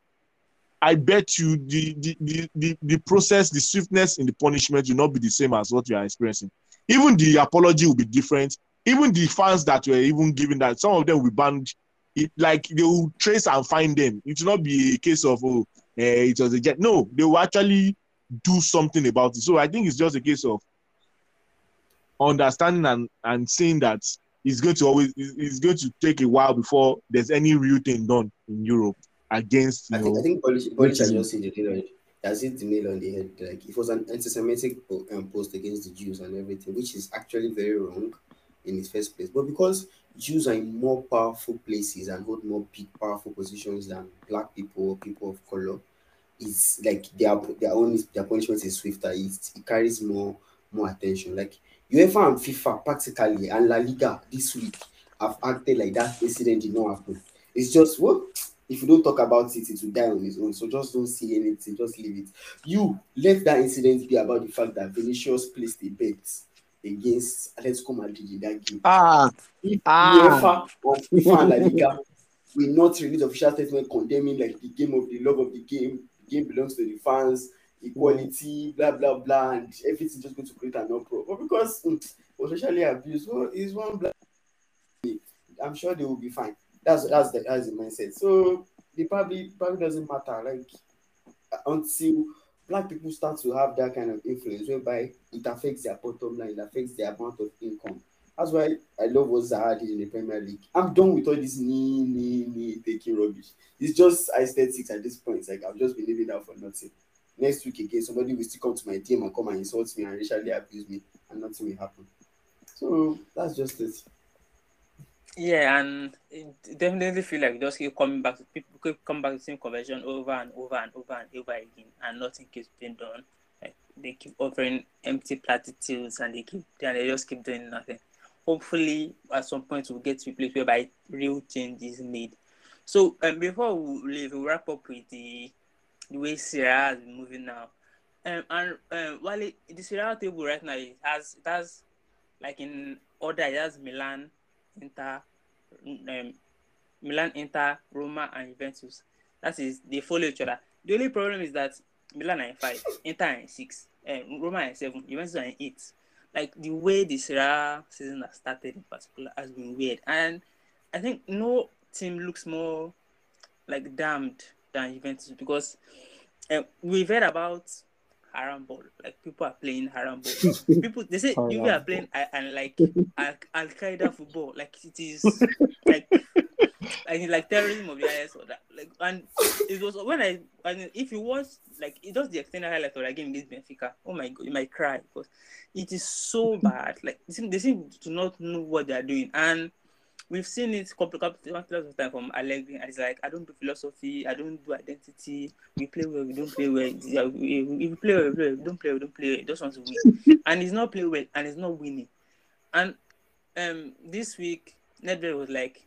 I 0.81 0.95
bet 0.95 1.37
you 1.37 1.57
the, 1.57 1.95
the, 1.99 2.17
the, 2.19 2.49
the, 2.55 2.77
the 2.81 2.97
process, 2.97 3.49
the 3.51 3.59
swiftness 3.59 4.17
in 4.17 4.25
the 4.25 4.33
punishment 4.33 4.87
will 4.89 4.95
not 4.95 5.13
be 5.13 5.19
the 5.19 5.29
same 5.29 5.53
as 5.53 5.71
what 5.71 5.87
you 5.87 5.95
are 5.95 6.03
experiencing. 6.03 6.49
Even 6.87 7.15
the 7.15 7.37
apology 7.37 7.85
will 7.85 7.95
be 7.95 8.05
different. 8.05 8.57
Even 8.85 9.13
the 9.13 9.25
fans 9.27 9.63
that 9.65 9.87
were 9.87 9.95
even 9.95 10.33
giving 10.33 10.59
that, 10.59 10.79
some 10.79 10.93
of 10.93 11.05
them 11.05 11.21
will 11.21 11.31
banned. 11.31 11.73
It, 12.15 12.31
like 12.37 12.67
they 12.67 12.83
will 12.83 13.13
trace 13.19 13.47
and 13.47 13.65
find 13.65 13.95
them. 13.95 14.21
It 14.25 14.41
will 14.41 14.57
not 14.57 14.63
be 14.63 14.95
a 14.95 14.97
case 14.97 15.23
of 15.23 15.39
oh, 15.45 15.61
uh, 15.61 15.63
it 15.95 16.39
was 16.39 16.53
a 16.53 16.59
jet. 16.59 16.79
No, 16.79 17.07
they 17.13 17.23
will 17.23 17.37
actually 17.37 17.95
do 18.43 18.59
something 18.59 19.07
about 19.07 19.31
it. 19.37 19.41
So 19.41 19.57
I 19.57 19.67
think 19.67 19.87
it's 19.87 19.97
just 19.97 20.15
a 20.15 20.21
case 20.21 20.43
of 20.43 20.61
understanding 22.19 22.85
and, 22.85 23.09
and 23.23 23.49
seeing 23.49 23.79
that 23.79 24.01
it's 24.43 24.61
going 24.61 24.75
to 24.75 24.85
always 24.85 25.13
it's 25.15 25.59
going 25.59 25.77
to 25.77 25.93
take 26.01 26.21
a 26.21 26.27
while 26.27 26.53
before 26.53 26.97
there's 27.09 27.31
any 27.31 27.55
real 27.55 27.79
thing 27.79 28.07
done 28.07 28.31
in 28.47 28.65
Europe 28.65 28.97
against. 29.29 29.93
I 29.93 29.99
think, 29.99 30.17
I 30.17 30.21
think 30.21 30.43
Polish, 30.43 30.65
Polish 30.75 30.97
has 30.99 31.11
just 31.11 31.31
said 31.31 31.43
it. 31.43 31.85
Has 32.23 32.43
hit 32.43 32.59
the 32.59 32.65
nail 32.65 32.91
on 32.91 32.99
the 32.99 33.13
head. 33.13 33.31
Like 33.39 33.67
it 33.67 33.75
was 33.75 33.89
an 33.89 34.05
anti-Semitic 34.11 34.77
um, 35.11 35.27
post 35.33 35.55
against 35.55 35.85
the 35.85 35.95
Jews 35.95 36.19
and 36.19 36.37
everything, 36.37 36.75
which 36.75 36.93
is 36.93 37.09
actually 37.13 37.51
very 37.51 37.79
wrong 37.79 38.13
in 38.65 38.77
the 38.77 38.83
first 38.83 39.15
place. 39.15 39.29
But 39.29 39.43
because 39.43 39.87
Jews 40.17 40.47
are 40.47 40.53
in 40.53 40.79
more 40.79 41.01
powerful 41.03 41.57
places 41.65 42.07
and 42.07 42.25
hold 42.25 42.43
more 42.43 42.65
big 42.75 42.87
powerful 42.99 43.31
positions 43.31 43.87
than 43.87 44.07
black 44.29 44.53
people 44.55 44.89
or 44.91 44.97
people 44.97 45.29
of 45.31 45.49
color, 45.49 45.79
it's 46.39 46.83
like 46.83 47.05
their 47.17 47.35
their 47.59 47.73
own 47.73 47.97
their 48.13 48.23
punishment 48.23 48.63
is 48.65 48.77
swifter. 48.77 49.11
It, 49.11 49.51
it 49.55 49.65
carries 49.65 50.01
more 50.01 50.35
more 50.71 50.89
attention. 50.89 51.35
Like 51.35 51.57
UEFA 51.91 52.27
and 52.27 52.37
FIFA 52.37 52.83
practically 52.83 53.49
and 53.49 53.67
La 53.67 53.77
Liga 53.77 54.21
this 54.31 54.55
week 54.55 54.77
have 55.19 55.37
acted 55.43 55.77
like 55.77 55.93
that 55.93 56.21
incident 56.21 56.63
did 56.63 56.73
not 56.73 56.95
happen. 56.97 57.21
It's 57.53 57.71
just 57.71 57.99
what 57.99 58.21
if 58.67 58.81
you 58.81 58.87
don't 58.87 59.03
talk 59.03 59.19
about 59.19 59.53
it, 59.55 59.69
it 59.69 59.83
will 59.83 59.91
die 59.91 60.09
on 60.09 60.25
its 60.25 60.37
own. 60.39 60.53
So 60.53 60.67
just 60.69 60.93
don't 60.93 61.07
see 61.07 61.35
anything, 61.35 61.75
just 61.75 61.99
leave 61.99 62.19
it. 62.19 62.27
You 62.65 62.97
let 63.17 63.43
that 63.43 63.59
incident 63.59 64.07
be 64.07 64.15
about 64.15 64.45
the 64.45 64.51
fact 64.51 64.75
that 64.75 64.91
Vinicius 64.91 65.47
placed 65.49 65.83
a 65.83 65.89
bet 65.89 66.15
against 66.83 67.55
Atletico 67.57 67.95
Madrid 67.95 68.29
in 68.29 68.39
that 68.39 68.65
game. 68.65 68.81
Ah, 68.83 69.29
if 69.63 69.81
ah. 69.85 70.39
UEFA 70.41 70.69
or 70.83 70.95
FIFA 70.95 71.39
and 71.41 71.49
La 71.49 71.55
Liga 71.55 71.99
will 72.55 72.75
not 72.75 72.99
release 72.99 73.21
official 73.21 73.51
statement 73.51 73.89
condemning 73.89 74.39
like 74.39 74.59
the 74.59 74.69
game 74.69 74.93
of 74.93 75.09
the 75.09 75.19
love 75.19 75.39
of 75.39 75.53
the 75.53 75.61
game, 75.61 76.01
the 76.25 76.35
game 76.35 76.47
belongs 76.47 76.75
to 76.75 76.85
the 76.85 76.97
fans, 76.97 77.49
equality, 77.81 78.73
blah 78.75 78.91
blah 78.91 79.19
blah, 79.19 79.51
and 79.51 79.73
everything 79.87 80.21
just 80.21 80.35
going 80.35 80.47
to 80.47 80.53
create 80.53 80.75
an 80.75 80.89
uproar. 80.93 81.25
But 81.27 81.41
because 81.41 81.85
socially 82.39 82.83
abused, 82.83 83.29
well, 83.31 83.49
is 83.53 83.73
one 83.73 83.97
black. 83.97 84.13
I'm 85.63 85.75
sure 85.75 85.93
they 85.93 86.03
will 86.03 86.15
be 86.15 86.29
fine. 86.29 86.55
That's 86.83 87.07
that's 87.07 87.31
the 87.31 87.43
that's 87.47 87.67
the 87.67 87.73
mindset. 87.73 88.13
So 88.13 88.65
it 88.97 89.09
probably 89.09 89.51
probably 89.57 89.79
doesn't 89.79 90.09
matter. 90.09 90.41
Like 90.43 90.67
until 91.65 92.25
black 92.71 92.87
people 92.87 93.11
start 93.11 93.37
to 93.41 93.51
have 93.51 93.75
that 93.75 93.93
kind 93.93 94.09
of 94.09 94.21
influence 94.25 94.67
whereby 94.69 95.11
it 95.33 95.45
affects 95.45 95.83
their 95.83 95.95
bottom 95.95 96.37
line, 96.37 96.51
it 96.51 96.59
affects 96.59 96.93
their 96.93 97.13
amount 97.13 97.37
of 97.41 97.49
income. 97.59 98.01
That's 98.37 98.51
why 98.51 98.69
I 98.97 99.07
love 99.07 99.27
what 99.27 99.43
Zaha 99.43 99.77
did 99.77 99.89
in 99.89 99.99
the 99.99 100.05
Premier 100.05 100.39
League. 100.39 100.61
I'm 100.73 100.93
done 100.93 101.13
with 101.13 101.27
all 101.27 101.35
this 101.35 101.57
knee, 101.57 102.03
knee, 102.03 102.45
knee 102.47 102.81
taking 102.83 103.17
rubbish. 103.17 103.47
It's 103.77 103.95
just 103.95 104.31
aesthetics 104.39 104.89
at 104.89 105.03
this 105.03 105.17
point. 105.17 105.47
Like 105.49 105.63
I've 105.67 105.77
just 105.77 105.97
been 105.97 106.05
living 106.05 106.31
out 106.31 106.45
for 106.45 106.55
nothing. 106.55 106.91
Next 107.37 107.65
week 107.65 107.79
again, 107.79 108.03
somebody 108.03 108.33
will 108.33 108.43
still 108.45 108.61
come 108.61 108.75
to 108.75 108.87
my 108.87 108.99
team 108.99 109.23
and 109.23 109.35
come 109.35 109.49
and 109.49 109.57
insult 109.57 109.91
me 109.97 110.05
and 110.05 110.13
racially 110.13 110.51
abuse 110.51 110.87
me, 110.87 111.01
and 111.29 111.41
nothing 111.41 111.67
will 111.67 111.77
happen. 111.77 112.07
So 112.75 113.19
that's 113.35 113.57
just 113.57 113.81
it. 113.81 114.01
Yeah, 115.37 115.79
and 115.79 116.15
it 116.29 116.53
definitely 116.77 117.21
feel 117.21 117.41
like 117.41 117.61
just 117.61 117.77
keep 117.77 117.95
coming 117.95 118.21
back 118.21 118.37
to 118.37 118.43
people 118.53 118.79
keep 118.83 119.03
coming 119.05 119.21
back 119.21 119.31
to 119.31 119.37
the 119.37 119.43
same 119.43 119.57
conversion 119.57 120.03
over 120.03 120.31
and 120.31 120.51
over 120.55 120.75
and 120.75 120.91
over 120.93 121.13
and 121.13 121.29
over 121.39 121.53
again, 121.53 121.85
and 122.03 122.19
nothing 122.19 122.47
keeps 122.51 122.67
being 122.79 122.95
done. 122.95 123.23
Like 123.61 123.75
they 123.95 124.11
keep 124.13 124.35
offering 124.37 124.83
empty 125.05 125.37
platitudes, 125.37 126.19
and 126.19 126.35
they 126.35 126.43
keep 126.43 126.65
and 126.81 126.97
they 126.97 127.07
just 127.07 127.29
keep 127.29 127.43
doing 127.43 127.69
nothing. 127.69 127.97
Hopefully, 128.45 129.15
at 129.33 129.45
some 129.45 129.61
point, 129.61 129.87
we'll 129.89 129.99
get 129.99 130.19
to 130.19 130.31
a 130.31 130.33
place 130.33 130.53
whereby 130.53 130.89
real 131.09 131.41
change 131.41 131.81
is 131.81 132.01
made. 132.01 132.35
So, 132.83 133.15
um, 133.23 133.39
before 133.39 133.73
we 133.75 134.11
leave, 134.11 134.33
we'll 134.33 134.43
wrap 134.43 134.67
up 134.67 134.85
with 134.89 135.07
the 135.09 135.49
the 136.09 136.17
way 136.17 136.35
Serie 136.35 136.97
is 136.97 136.99
moving 137.07 137.45
now. 137.45 137.69
Um, 138.25 138.43
and 138.49 138.77
um, 138.91 139.19
while 139.21 139.41
it, 139.41 139.55
the 139.69 139.81
Serie 139.81 140.15
table 140.19 140.43
right 140.43 140.61
now 140.61 140.75
it 140.75 140.97
has 141.01 141.37
it 141.39 141.49
has 141.49 141.83
like 142.41 142.59
in 142.59 142.97
order 143.21 143.43
it 143.43 143.53
has 143.53 143.79
Milan 143.79 144.29
Inter, 144.79 145.21
um, 145.87 146.33
Milan, 147.01 147.31
Inter, 147.35 147.77
Roma, 147.91 148.29
and 148.33 148.49
Juventus. 148.49 149.03
That 149.41 149.57
is, 149.59 149.81
they 149.89 150.01
follow 150.01 150.25
each 150.25 150.41
other. 150.41 150.59
The 150.85 150.93
only 150.93 151.09
problem 151.09 151.41
is 151.41 151.51
that 151.53 151.73
Milan 152.15 152.41
are 152.41 152.49
in 152.49 152.55
five, 152.55 152.83
Inter 153.03 153.25
are 153.25 153.39
in 153.39 153.47
six, 153.47 153.87
um, 154.07 154.41
Roma 154.41 154.59
are 154.59 154.69
in 154.69 154.75
seven, 154.75 155.03
Juventus 155.07 155.35
are 155.35 155.43
in 155.43 155.55
eight. 155.59 155.81
Like 156.33 156.53
the 156.55 156.69
way 156.69 157.17
Serie 157.17 157.83
season 157.89 158.23
has 158.25 158.37
started 158.37 158.75
in 158.75 158.83
particular 158.89 159.31
has 159.37 159.51
been 159.51 159.75
weird, 159.75 159.99
and 160.07 160.41
I 160.93 160.99
think 160.99 161.23
no 161.27 161.69
team 161.93 162.19
looks 162.19 162.45
more 162.45 162.93
like 163.67 163.95
damned 163.95 164.43
than 164.71 164.93
Juventus 164.93 165.33
because 165.37 165.77
um, 166.49 166.65
we've 166.81 167.07
heard 167.07 167.23
about 167.23 167.69
haram 168.33 168.65
ball. 168.65 168.83
Like 169.03 169.21
people 169.23 169.47
are 169.47 169.55
playing 169.61 169.87
haram 169.87 170.21
ball. 170.21 170.53
people 170.81 171.03
they 171.09 171.17
say 171.17 171.35
you 171.49 171.65
are 171.65 171.79
playing 171.79 172.07
and 172.13 172.53
like 172.53 172.79
Al 173.17 173.67
Qaeda 173.67 174.13
football. 174.13 174.53
Like 174.55 174.75
it 174.83 174.99
is 174.99 175.23
like 175.85 176.07
like 177.07 177.29
like 177.29 177.49
terrorism 177.49 177.89
of 177.89 177.99
the 177.99 178.05
IS 178.05 178.35
or 178.35 178.45
that. 178.45 178.61
Like 178.75 178.91
and 178.99 179.23
it 179.69 179.81
was 179.81 179.95
when 179.95 180.21
I 180.21 180.39
and 180.65 180.89
if 180.93 181.11
you 181.11 181.19
watch 181.19 181.47
like 181.79 181.97
it 182.03 182.13
does 182.13 182.29
the 182.29 182.39
extended 182.39 182.71
highlight 182.71 182.95
of 182.95 183.03
that 183.03 183.15
game 183.15 183.29
against 183.29 183.49
Benfica. 183.49 183.91
Oh 184.05 184.13
my 184.13 184.29
god, 184.29 184.45
you 184.45 184.51
might 184.51 184.71
cry 184.71 184.99
because 184.99 185.27
it 185.73 185.91
is 185.91 186.03
so 186.03 186.57
bad. 186.57 186.97
Like 187.03 187.19
they 187.27 187.33
seem, 187.33 187.49
they 187.49 187.59
seem 187.59 187.89
to 188.01 188.09
not 188.09 188.39
know 188.39 188.61
what 188.61 188.87
they 188.87 188.93
are 188.93 189.03
doing 189.03 189.29
and 189.33 189.71
we've 190.31 190.47
seen 190.47 190.73
it 190.73 190.89
couple 190.97 191.19
couple 191.19 191.51
of 191.53 191.97
time 191.97 192.09
from 192.09 192.31
Allegri, 192.33 192.75
and 192.75 192.85
it's 192.85 192.97
like 192.97 193.19
I 193.21 193.29
don't 193.29 193.45
do 193.45 193.53
philosophy, 193.53 194.25
I 194.25 194.33
don't 194.33 194.65
do 194.65 194.73
identity. 194.73 195.51
We 195.75 195.87
play 195.87 196.05
well, 196.07 196.23
we 196.23 196.33
don't 196.33 196.51
play 196.51 196.69
well. 196.69 196.83
If 196.85 197.67
we 197.67 197.95
play 197.95 198.15
well, 198.15 198.31
we 198.31 198.31
play 198.31 198.47
well. 198.47 198.55
We 198.55 198.63
don't 198.63 198.79
play 198.79 198.89
well, 198.89 198.93
we 198.93 198.99
don't 198.99 199.15
play 199.15 199.43
just 199.43 199.61
wants 199.61 199.77
to 199.77 199.83
win, 199.83 200.41
and 200.45 200.61
he's 200.61 200.71
not 200.71 200.91
playing 200.91 201.11
well, 201.11 201.25
and 201.35 201.47
he's 201.47 201.57
not 201.57 201.77
winning. 201.77 202.07
And 202.73 202.95
um, 203.57 203.93
this 204.03 204.37
week, 204.37 204.75
Nedved 205.03 205.37
was 205.37 205.49
like, 205.49 205.85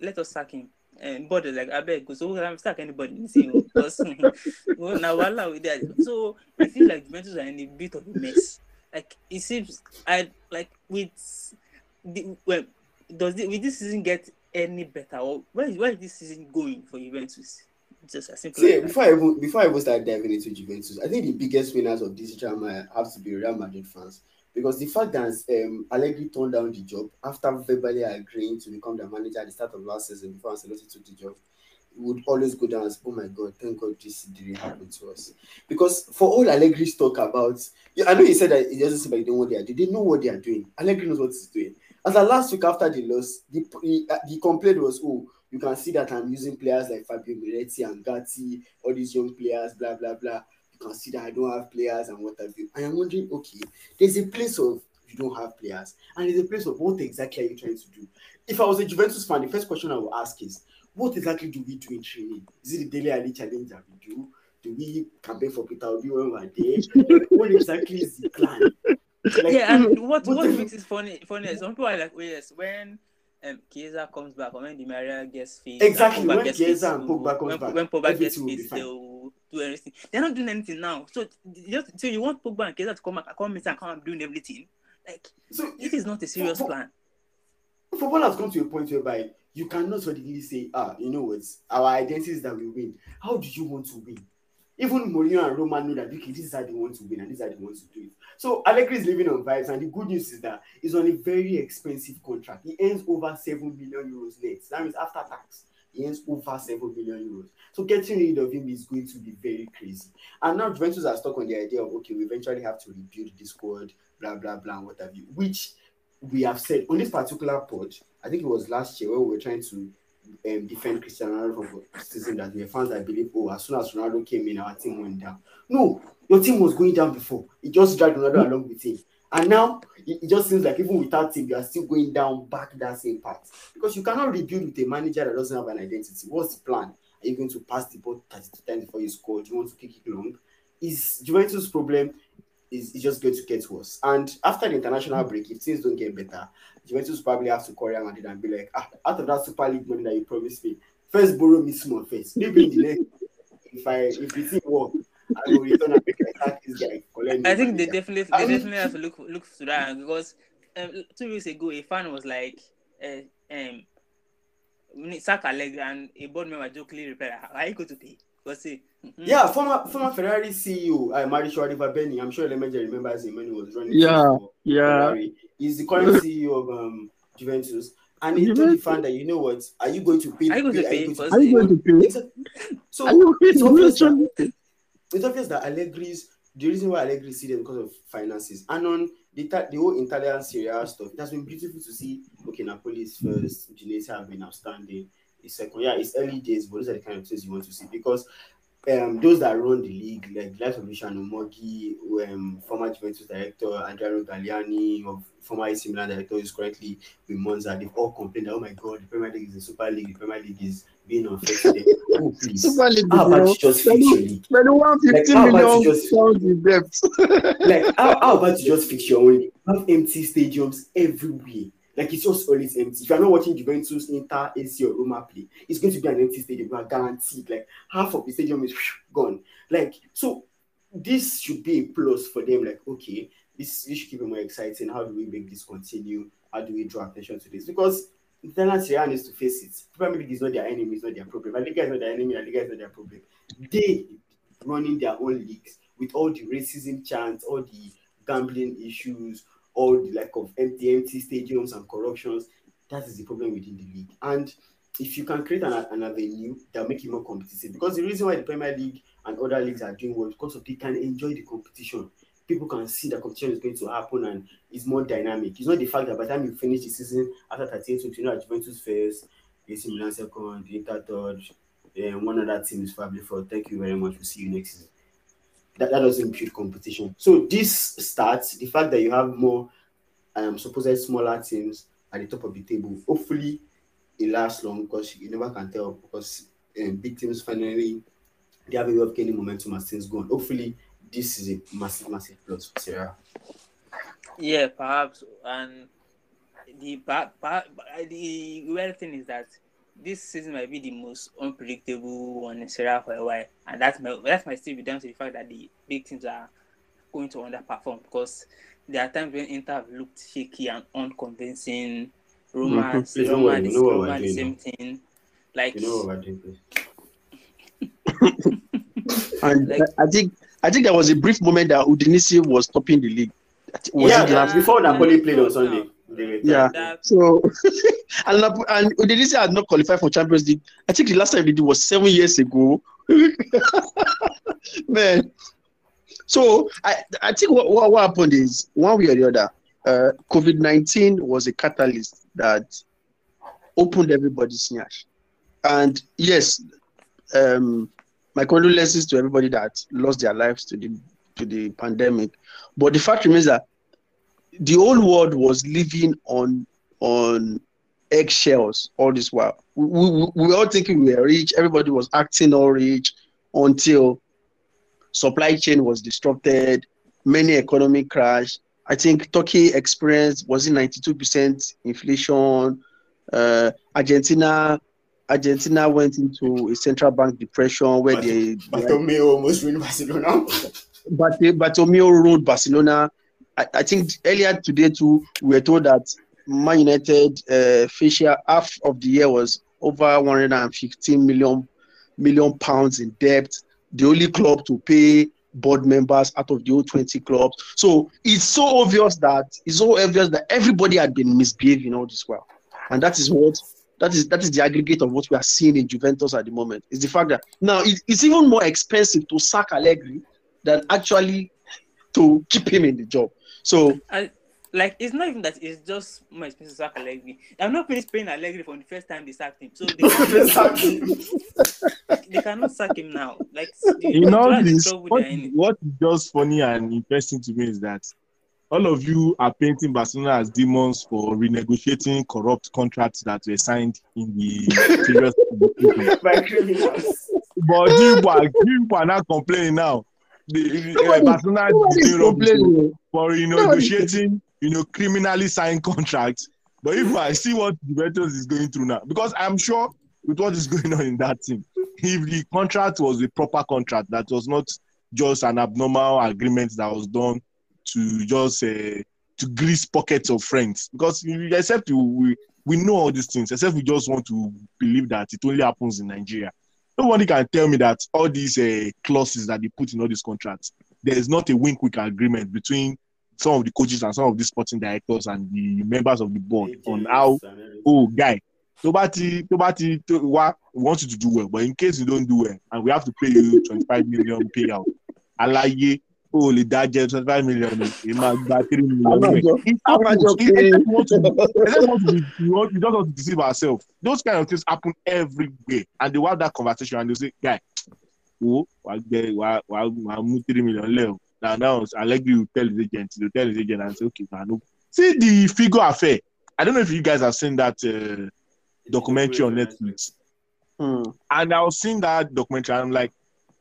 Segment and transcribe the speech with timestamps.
[0.00, 3.64] "Let us sack him." And body like, "I beg, so we can sack anybody." the
[3.74, 4.00] because
[5.00, 5.94] now voila that.
[6.02, 8.60] So I feel like Juventus are in a bit of a mess.
[8.94, 11.10] Like it seems, I like with
[12.04, 12.62] the well
[13.16, 16.48] does it, will this season get any better or where is, where is this season
[16.52, 17.64] going for Juventus?
[18.10, 18.62] Just as simple.
[18.62, 21.74] See, before I even before I even start diving into Juventus, I think the biggest
[21.74, 24.20] winners of this drama have to be Real Madrid fans
[24.54, 28.96] because the fact that um, Allegri turned down the job after verbally agreeing to become
[28.96, 31.34] the manager at the start of last season before Ancelotti took the job,
[31.96, 35.32] would always go down as, oh my God, thank God this didn't happen to us.
[35.68, 37.58] Because for all Allegri's talk about,
[38.06, 39.76] I know he said that he doesn't seem like they know what they are doing.
[39.76, 40.66] They know what they are doing.
[40.78, 41.74] Allegri knows what he's doing.
[42.06, 45.74] As a last week after the loss, the, the, uh, complaint was, oh, you can
[45.76, 49.94] see that I'm using players like Fabio Miretti and Gatti, all these young players, blah,
[49.94, 50.42] blah, blah.
[50.72, 52.68] You can see that I don't have players and what have you.
[52.76, 53.60] I am wondering, okay,
[53.98, 57.46] there's a place of you don't have players, and there's a place of what exactly
[57.46, 58.06] are you trying to do?
[58.46, 61.50] If I was a Juventus fan, the first question I would ask is, what exactly
[61.50, 62.46] do we do in training?
[62.62, 64.28] Is it the Dele Alli challenge that we do?
[64.62, 67.20] Do we campaign for Peter Obi when we're there?
[67.30, 68.60] what exactly is the plan?
[69.24, 72.20] Like, yeah, and what what makes it funny funny is some people are like, oh
[72.20, 72.98] yes, when
[73.42, 75.82] um Chiesa comes back or when Di Maria gets fit.
[75.82, 77.74] Exactly, when Chiesa and Pogba comes when, back.
[77.74, 79.92] When Pogba gets fit, they'll do everything.
[80.10, 81.06] They're not doing anything now.
[81.10, 81.26] So
[81.68, 83.90] just so you want Pogba and Chiesa to come back, I come in and come
[83.90, 84.66] and doing everything.
[85.08, 86.90] Like so this is not a serious for, plan.
[87.90, 91.42] Football has come to a point whereby you cannot suddenly say, ah, you know what,
[91.70, 92.94] our identity is that we win.
[93.20, 94.18] How do you want to win?
[94.76, 97.30] Even Mourinho and Roma know that okay, this is how they want to win and
[97.30, 98.12] this is how they want to do it.
[98.36, 101.12] So Allegri is living on vibes, and the good news is that he's on a
[101.12, 102.66] very expensive contract.
[102.66, 104.58] He earns over seven million euros net.
[104.70, 107.48] That means after tax, he earns over seven million euros.
[107.72, 110.08] So getting rid of him is going to be very crazy.
[110.42, 113.30] And now Juventus are stuck on the idea of okay, we eventually have to rebuild
[113.38, 115.24] this squad, blah blah blah, what have you.
[115.34, 115.72] Which
[116.20, 119.36] we have said on this particular pod, I think it was last year where we
[119.36, 119.92] were trying to
[120.46, 123.78] um, defend Cristiano Ronaldo from criticism that we are fans that believe, oh, as soon
[123.78, 125.38] as Ronaldo came in, our team went down.
[125.68, 127.46] No, your team was going down before.
[127.62, 128.98] It just dragged Ronaldo along with him.
[129.32, 132.46] And now it, it, just seems like even without him, you are still going down
[132.46, 133.70] back that same path.
[133.74, 136.28] Because you cannot rebuild with a manager that doesn't have an identity.
[136.28, 136.84] What's the plan?
[136.84, 139.42] Are you going to pass the ball 32 times before you score?
[139.42, 140.38] Do you want to kick it long?
[140.80, 142.12] Is Juventus' problem
[142.74, 143.98] is, is just going to get worse.
[144.02, 146.48] And after the international break, if things don't get better,
[146.86, 149.68] Juventus probably have to call Real Madrid and be like, ah, out of that Super
[149.68, 150.76] League money that you promised me,
[151.10, 152.36] first borrow me small first.
[152.36, 153.02] Maybe in the next,
[153.72, 154.92] if I if the thing work,
[155.36, 157.02] I will return and make attack this guy.
[157.44, 160.34] I think they definitely they definitely have to look look to that because
[160.76, 162.60] um, two weeks ago a fan was like,
[163.02, 163.84] uh, um,
[164.94, 168.18] we need sack Allegri and a board member jokingly replied, "Are you going to pay?"
[168.44, 168.82] Because say.
[169.04, 169.24] Mm-hmm.
[169.24, 172.20] Yeah, former former Ferrari CEO, uh, Maurizio Arrivabene.
[172.20, 173.92] I'm sure Lemanja remembers him when he was running.
[173.92, 174.98] Yeah, yeah.
[174.98, 175.34] Ferrari.
[175.58, 177.90] He's the current CEO of um, Juventus.
[178.22, 179.62] And he told the fan that you know what?
[179.80, 180.48] Are you going to pay?
[180.48, 181.28] Are you going to pay?
[181.30, 182.08] Are you going to pay?
[182.88, 184.52] So it's obvious, that,
[185.12, 188.64] it's obvious that Allegri's the reason why Allegri is seated because of finances.
[188.68, 192.22] And on the the whole Italian Serie A stuff, it has been beautiful to see.
[192.48, 195.08] Okay, Napoli is first, Udinese have been outstanding.
[195.48, 197.72] Second, yeah, it's early days, but those are the kind of things you want to
[197.72, 198.26] see because
[198.90, 201.94] um, those that run the league, like the likes of Luciano Moggi,
[202.28, 207.76] um, former Juventus director, Andrea Galliani, of former AC Milan director, is currently with Monza.
[207.78, 210.08] They've all complained, that, oh my God, the Premier League is a Super League.
[210.08, 211.84] The Premier League is being unfair to them.
[212.16, 212.62] Oh, please.
[212.62, 214.46] Super League, how about you just fix your league?
[214.50, 217.00] But one fifty like, million just, pounds in debt.
[217.60, 219.52] like, how, how about you just fix your own league?
[219.66, 221.70] Have empty stadiums everywhere.
[221.96, 223.02] Like it's just always empty.
[223.02, 226.20] If you're not watching Juventus, Inter, AC, or Roma play, it's going to be an
[226.20, 226.68] empty stadium.
[226.68, 227.48] You are guaranteed.
[227.48, 228.74] Like half of the stadium is
[229.12, 229.40] gone.
[229.70, 230.44] Like so,
[230.92, 232.64] this should be a plus for them.
[232.64, 234.88] Like okay, this this should keep it more exciting.
[234.88, 236.30] How do we make this continue?
[236.52, 237.66] How do we draw attention to this?
[237.66, 238.08] Because
[238.42, 239.96] Italian Serie needs to face it.
[239.96, 240.96] Premier League is not their enemy.
[240.96, 241.54] It's not their problem.
[241.54, 242.34] La is not their enemy.
[242.34, 243.20] La is not their problem.
[243.70, 244.06] They
[244.64, 247.92] running their own leagues with all the racism chants, all the
[248.26, 252.46] gambling issues, all the lack of empty, empty stadiums and corruptions.
[252.90, 254.12] That is the problem within the league.
[254.22, 254.52] And
[255.00, 258.26] if you can create an, an avenue that make it more competitive, because the reason
[258.26, 260.96] why the Premier League and other leagues are doing well is because of they can
[260.96, 262.10] enjoy the competition.
[262.46, 265.58] People can see that competition is going to happen and it's more dynamic.
[265.58, 268.18] It's not the fact that by the time you finish the season after 38 weeks,
[268.18, 269.26] you know, Juventus first,
[269.66, 271.40] AC Milan second, Inter third,
[271.96, 273.48] and one other team is probably fourth.
[273.48, 274.14] Thank you very much.
[274.14, 274.88] We'll see you next season.
[275.78, 277.14] That, that doesn't build competition.
[277.18, 279.70] So this starts the fact that you have more
[280.36, 282.96] um supposed smaller teams at the top of the table.
[283.06, 283.60] Hopefully
[284.18, 286.46] it lasts long because you never can tell because
[286.80, 288.02] um, big teams finally
[288.68, 290.28] they have a way of gaining momentum as things go on.
[290.28, 290.76] Hopefully
[291.12, 293.16] this is a massive, massive plus for Serie A.
[294.38, 295.22] Yeah, perhaps.
[295.44, 295.88] And
[296.80, 297.64] the pa- pa-
[298.08, 299.46] the weird thing is that
[300.02, 304.02] this season might be the most unpredictable one in Serie for a while, and that
[304.02, 306.48] might that might still be down to the fact that the big teams are
[307.12, 308.46] going to underperform because
[308.88, 312.10] there are times when Inter have looked shaky and unconvincing.
[312.52, 313.12] Roma, Mhm.
[313.12, 315.00] Please Roma, worry, the, you know what Roma we're the same thing.
[315.54, 316.58] Like You know what we're doing, please.
[319.42, 323.00] And Like- I think I think there was a brief moment that Udinese was topping
[323.00, 323.32] the league.
[323.92, 324.54] Was yeah, it the last?
[324.54, 325.88] before Napoli played on Sunday.
[326.42, 326.68] They Yeah.
[326.72, 327.40] that, So
[328.26, 330.60] and Nap- and Udinese had not qualified for Champions League.
[330.88, 332.80] I think the last time they did was seven years ago.
[334.88, 335.30] Man.
[336.26, 339.50] So I I think what, what, what happened is one way or the other,
[339.86, 342.64] uh, COVID nineteen was a catalyst that
[343.76, 345.04] opened everybody's nyash.
[345.64, 346.62] And yes,
[347.34, 347.90] um,
[348.34, 350.90] my condolences to everybody that lost their lives to the
[351.36, 352.30] to the pandemic.
[352.76, 353.64] But the fact remains that
[354.60, 356.66] the whole world was living on
[357.00, 357.60] on
[358.10, 359.62] eggshells all this while.
[359.74, 361.52] We, we, we were all thinking we were rich.
[361.56, 363.12] Everybody was acting all rich
[363.52, 364.20] until
[365.12, 366.86] supply chain was disrupted.
[367.24, 368.58] Many economic crash.
[368.86, 372.82] I think Turkey experienced was it 92% inflation.
[373.32, 374.78] Uh, Argentina
[375.28, 380.44] Argentina went into a central bank depression where they, they Bartomeu almost ruined Barcelona.
[381.10, 383.10] Bartomeu ruled Barcelona.
[383.56, 386.14] I, I think earlier today too, we were told that
[386.46, 391.68] Man United uh, facial half of the year was over 115 million
[392.16, 393.52] million pounds in debt.
[393.92, 397.56] The only club to pay board members out of the old 20 clubs.
[397.76, 402.26] So it's so obvious that it's so obvious that everybody had been misbehaving all this
[402.26, 402.46] while,
[402.90, 403.58] and that is what
[404.00, 406.50] that is that is the aggregate of what we are seeing in Juventus at the
[406.50, 406.84] moment.
[406.90, 410.20] Is the fact that now it, it's even more expensive to sack Allegri
[410.64, 411.52] than actually
[412.14, 413.30] to keep him in the job.
[413.64, 414.30] So I,
[414.72, 417.38] like it's not even that it's just my expensive to sack Allegri.
[417.58, 420.48] I'm not finished paying Allegri from the first time they sacked him, so they cannot
[420.48, 421.10] sack him.
[422.28, 423.38] they cannot sack him now.
[423.52, 424.84] Like the, You know this.
[424.84, 425.24] trouble What,
[425.54, 428.02] what is just funny and interesting to me is that
[428.70, 434.00] all of you are painting Barcelona as demons for renegotiating corrupt contracts that were signed
[434.16, 434.66] in the
[435.04, 435.34] previous.
[435.50, 436.18] competition.
[436.22, 437.30] By criminals.
[437.56, 440.04] but you people, are, you people are not complaining now.
[440.48, 442.92] The, the, uh, Nobody- Barcelona nobody's is doing rubbish complaining.
[443.12, 446.48] for renegotiating, you know, criminally signed contracts.
[446.82, 449.88] But if I see what Juventus is going through now, because I'm sure
[450.26, 451.64] with what is going on in that team,
[451.98, 454.68] if the contract was a proper contract that was not
[455.14, 457.40] just an abnormal agreement that was done
[457.86, 459.02] to just uh,
[459.36, 463.74] to grease pockets of friends, because except you, we we know all these things, except
[463.74, 466.50] we just want to believe that it only happens in Nigeria.
[466.96, 470.22] Nobody can tell me that all these uh, clauses that they put in all these
[470.22, 472.96] contracts, there is not a wink-wink agreement between
[473.36, 476.40] some of the coaches and some of the sporting directors and the members of the
[476.40, 477.38] board on how
[477.86, 478.40] oh guy
[478.82, 481.98] tó bá ti tó bá ti we want you to do well but in case
[481.98, 484.84] you don't do well and we have to pay you twenty-five million payout
[485.40, 486.00] alaye
[486.34, 489.20] o lè dá jẹ twenty-five million èyí máa gba three million.
[489.22, 489.82] Rẹ it-
[491.74, 493.86] just want to be we want we just want to deceive ourselves.
[494.02, 495.84] Those kind of things happen everywhere.
[496.00, 497.58] And they have that conversation and they say guy
[498.40, 499.32] wo wàá gbẹ
[499.68, 501.18] wàá mú three million lẹ o.
[501.42, 504.26] Na now allegri will tell his agent he will tell his agent and say okay
[504.32, 504.60] na no.
[504.90, 506.18] See the figure affair.
[506.58, 508.28] I don't know if you guys have seen that uh,
[508.90, 510.12] documentary on netflix.
[510.78, 511.02] Hmm.
[511.30, 513.12] and i was seeing that documentary and i'm like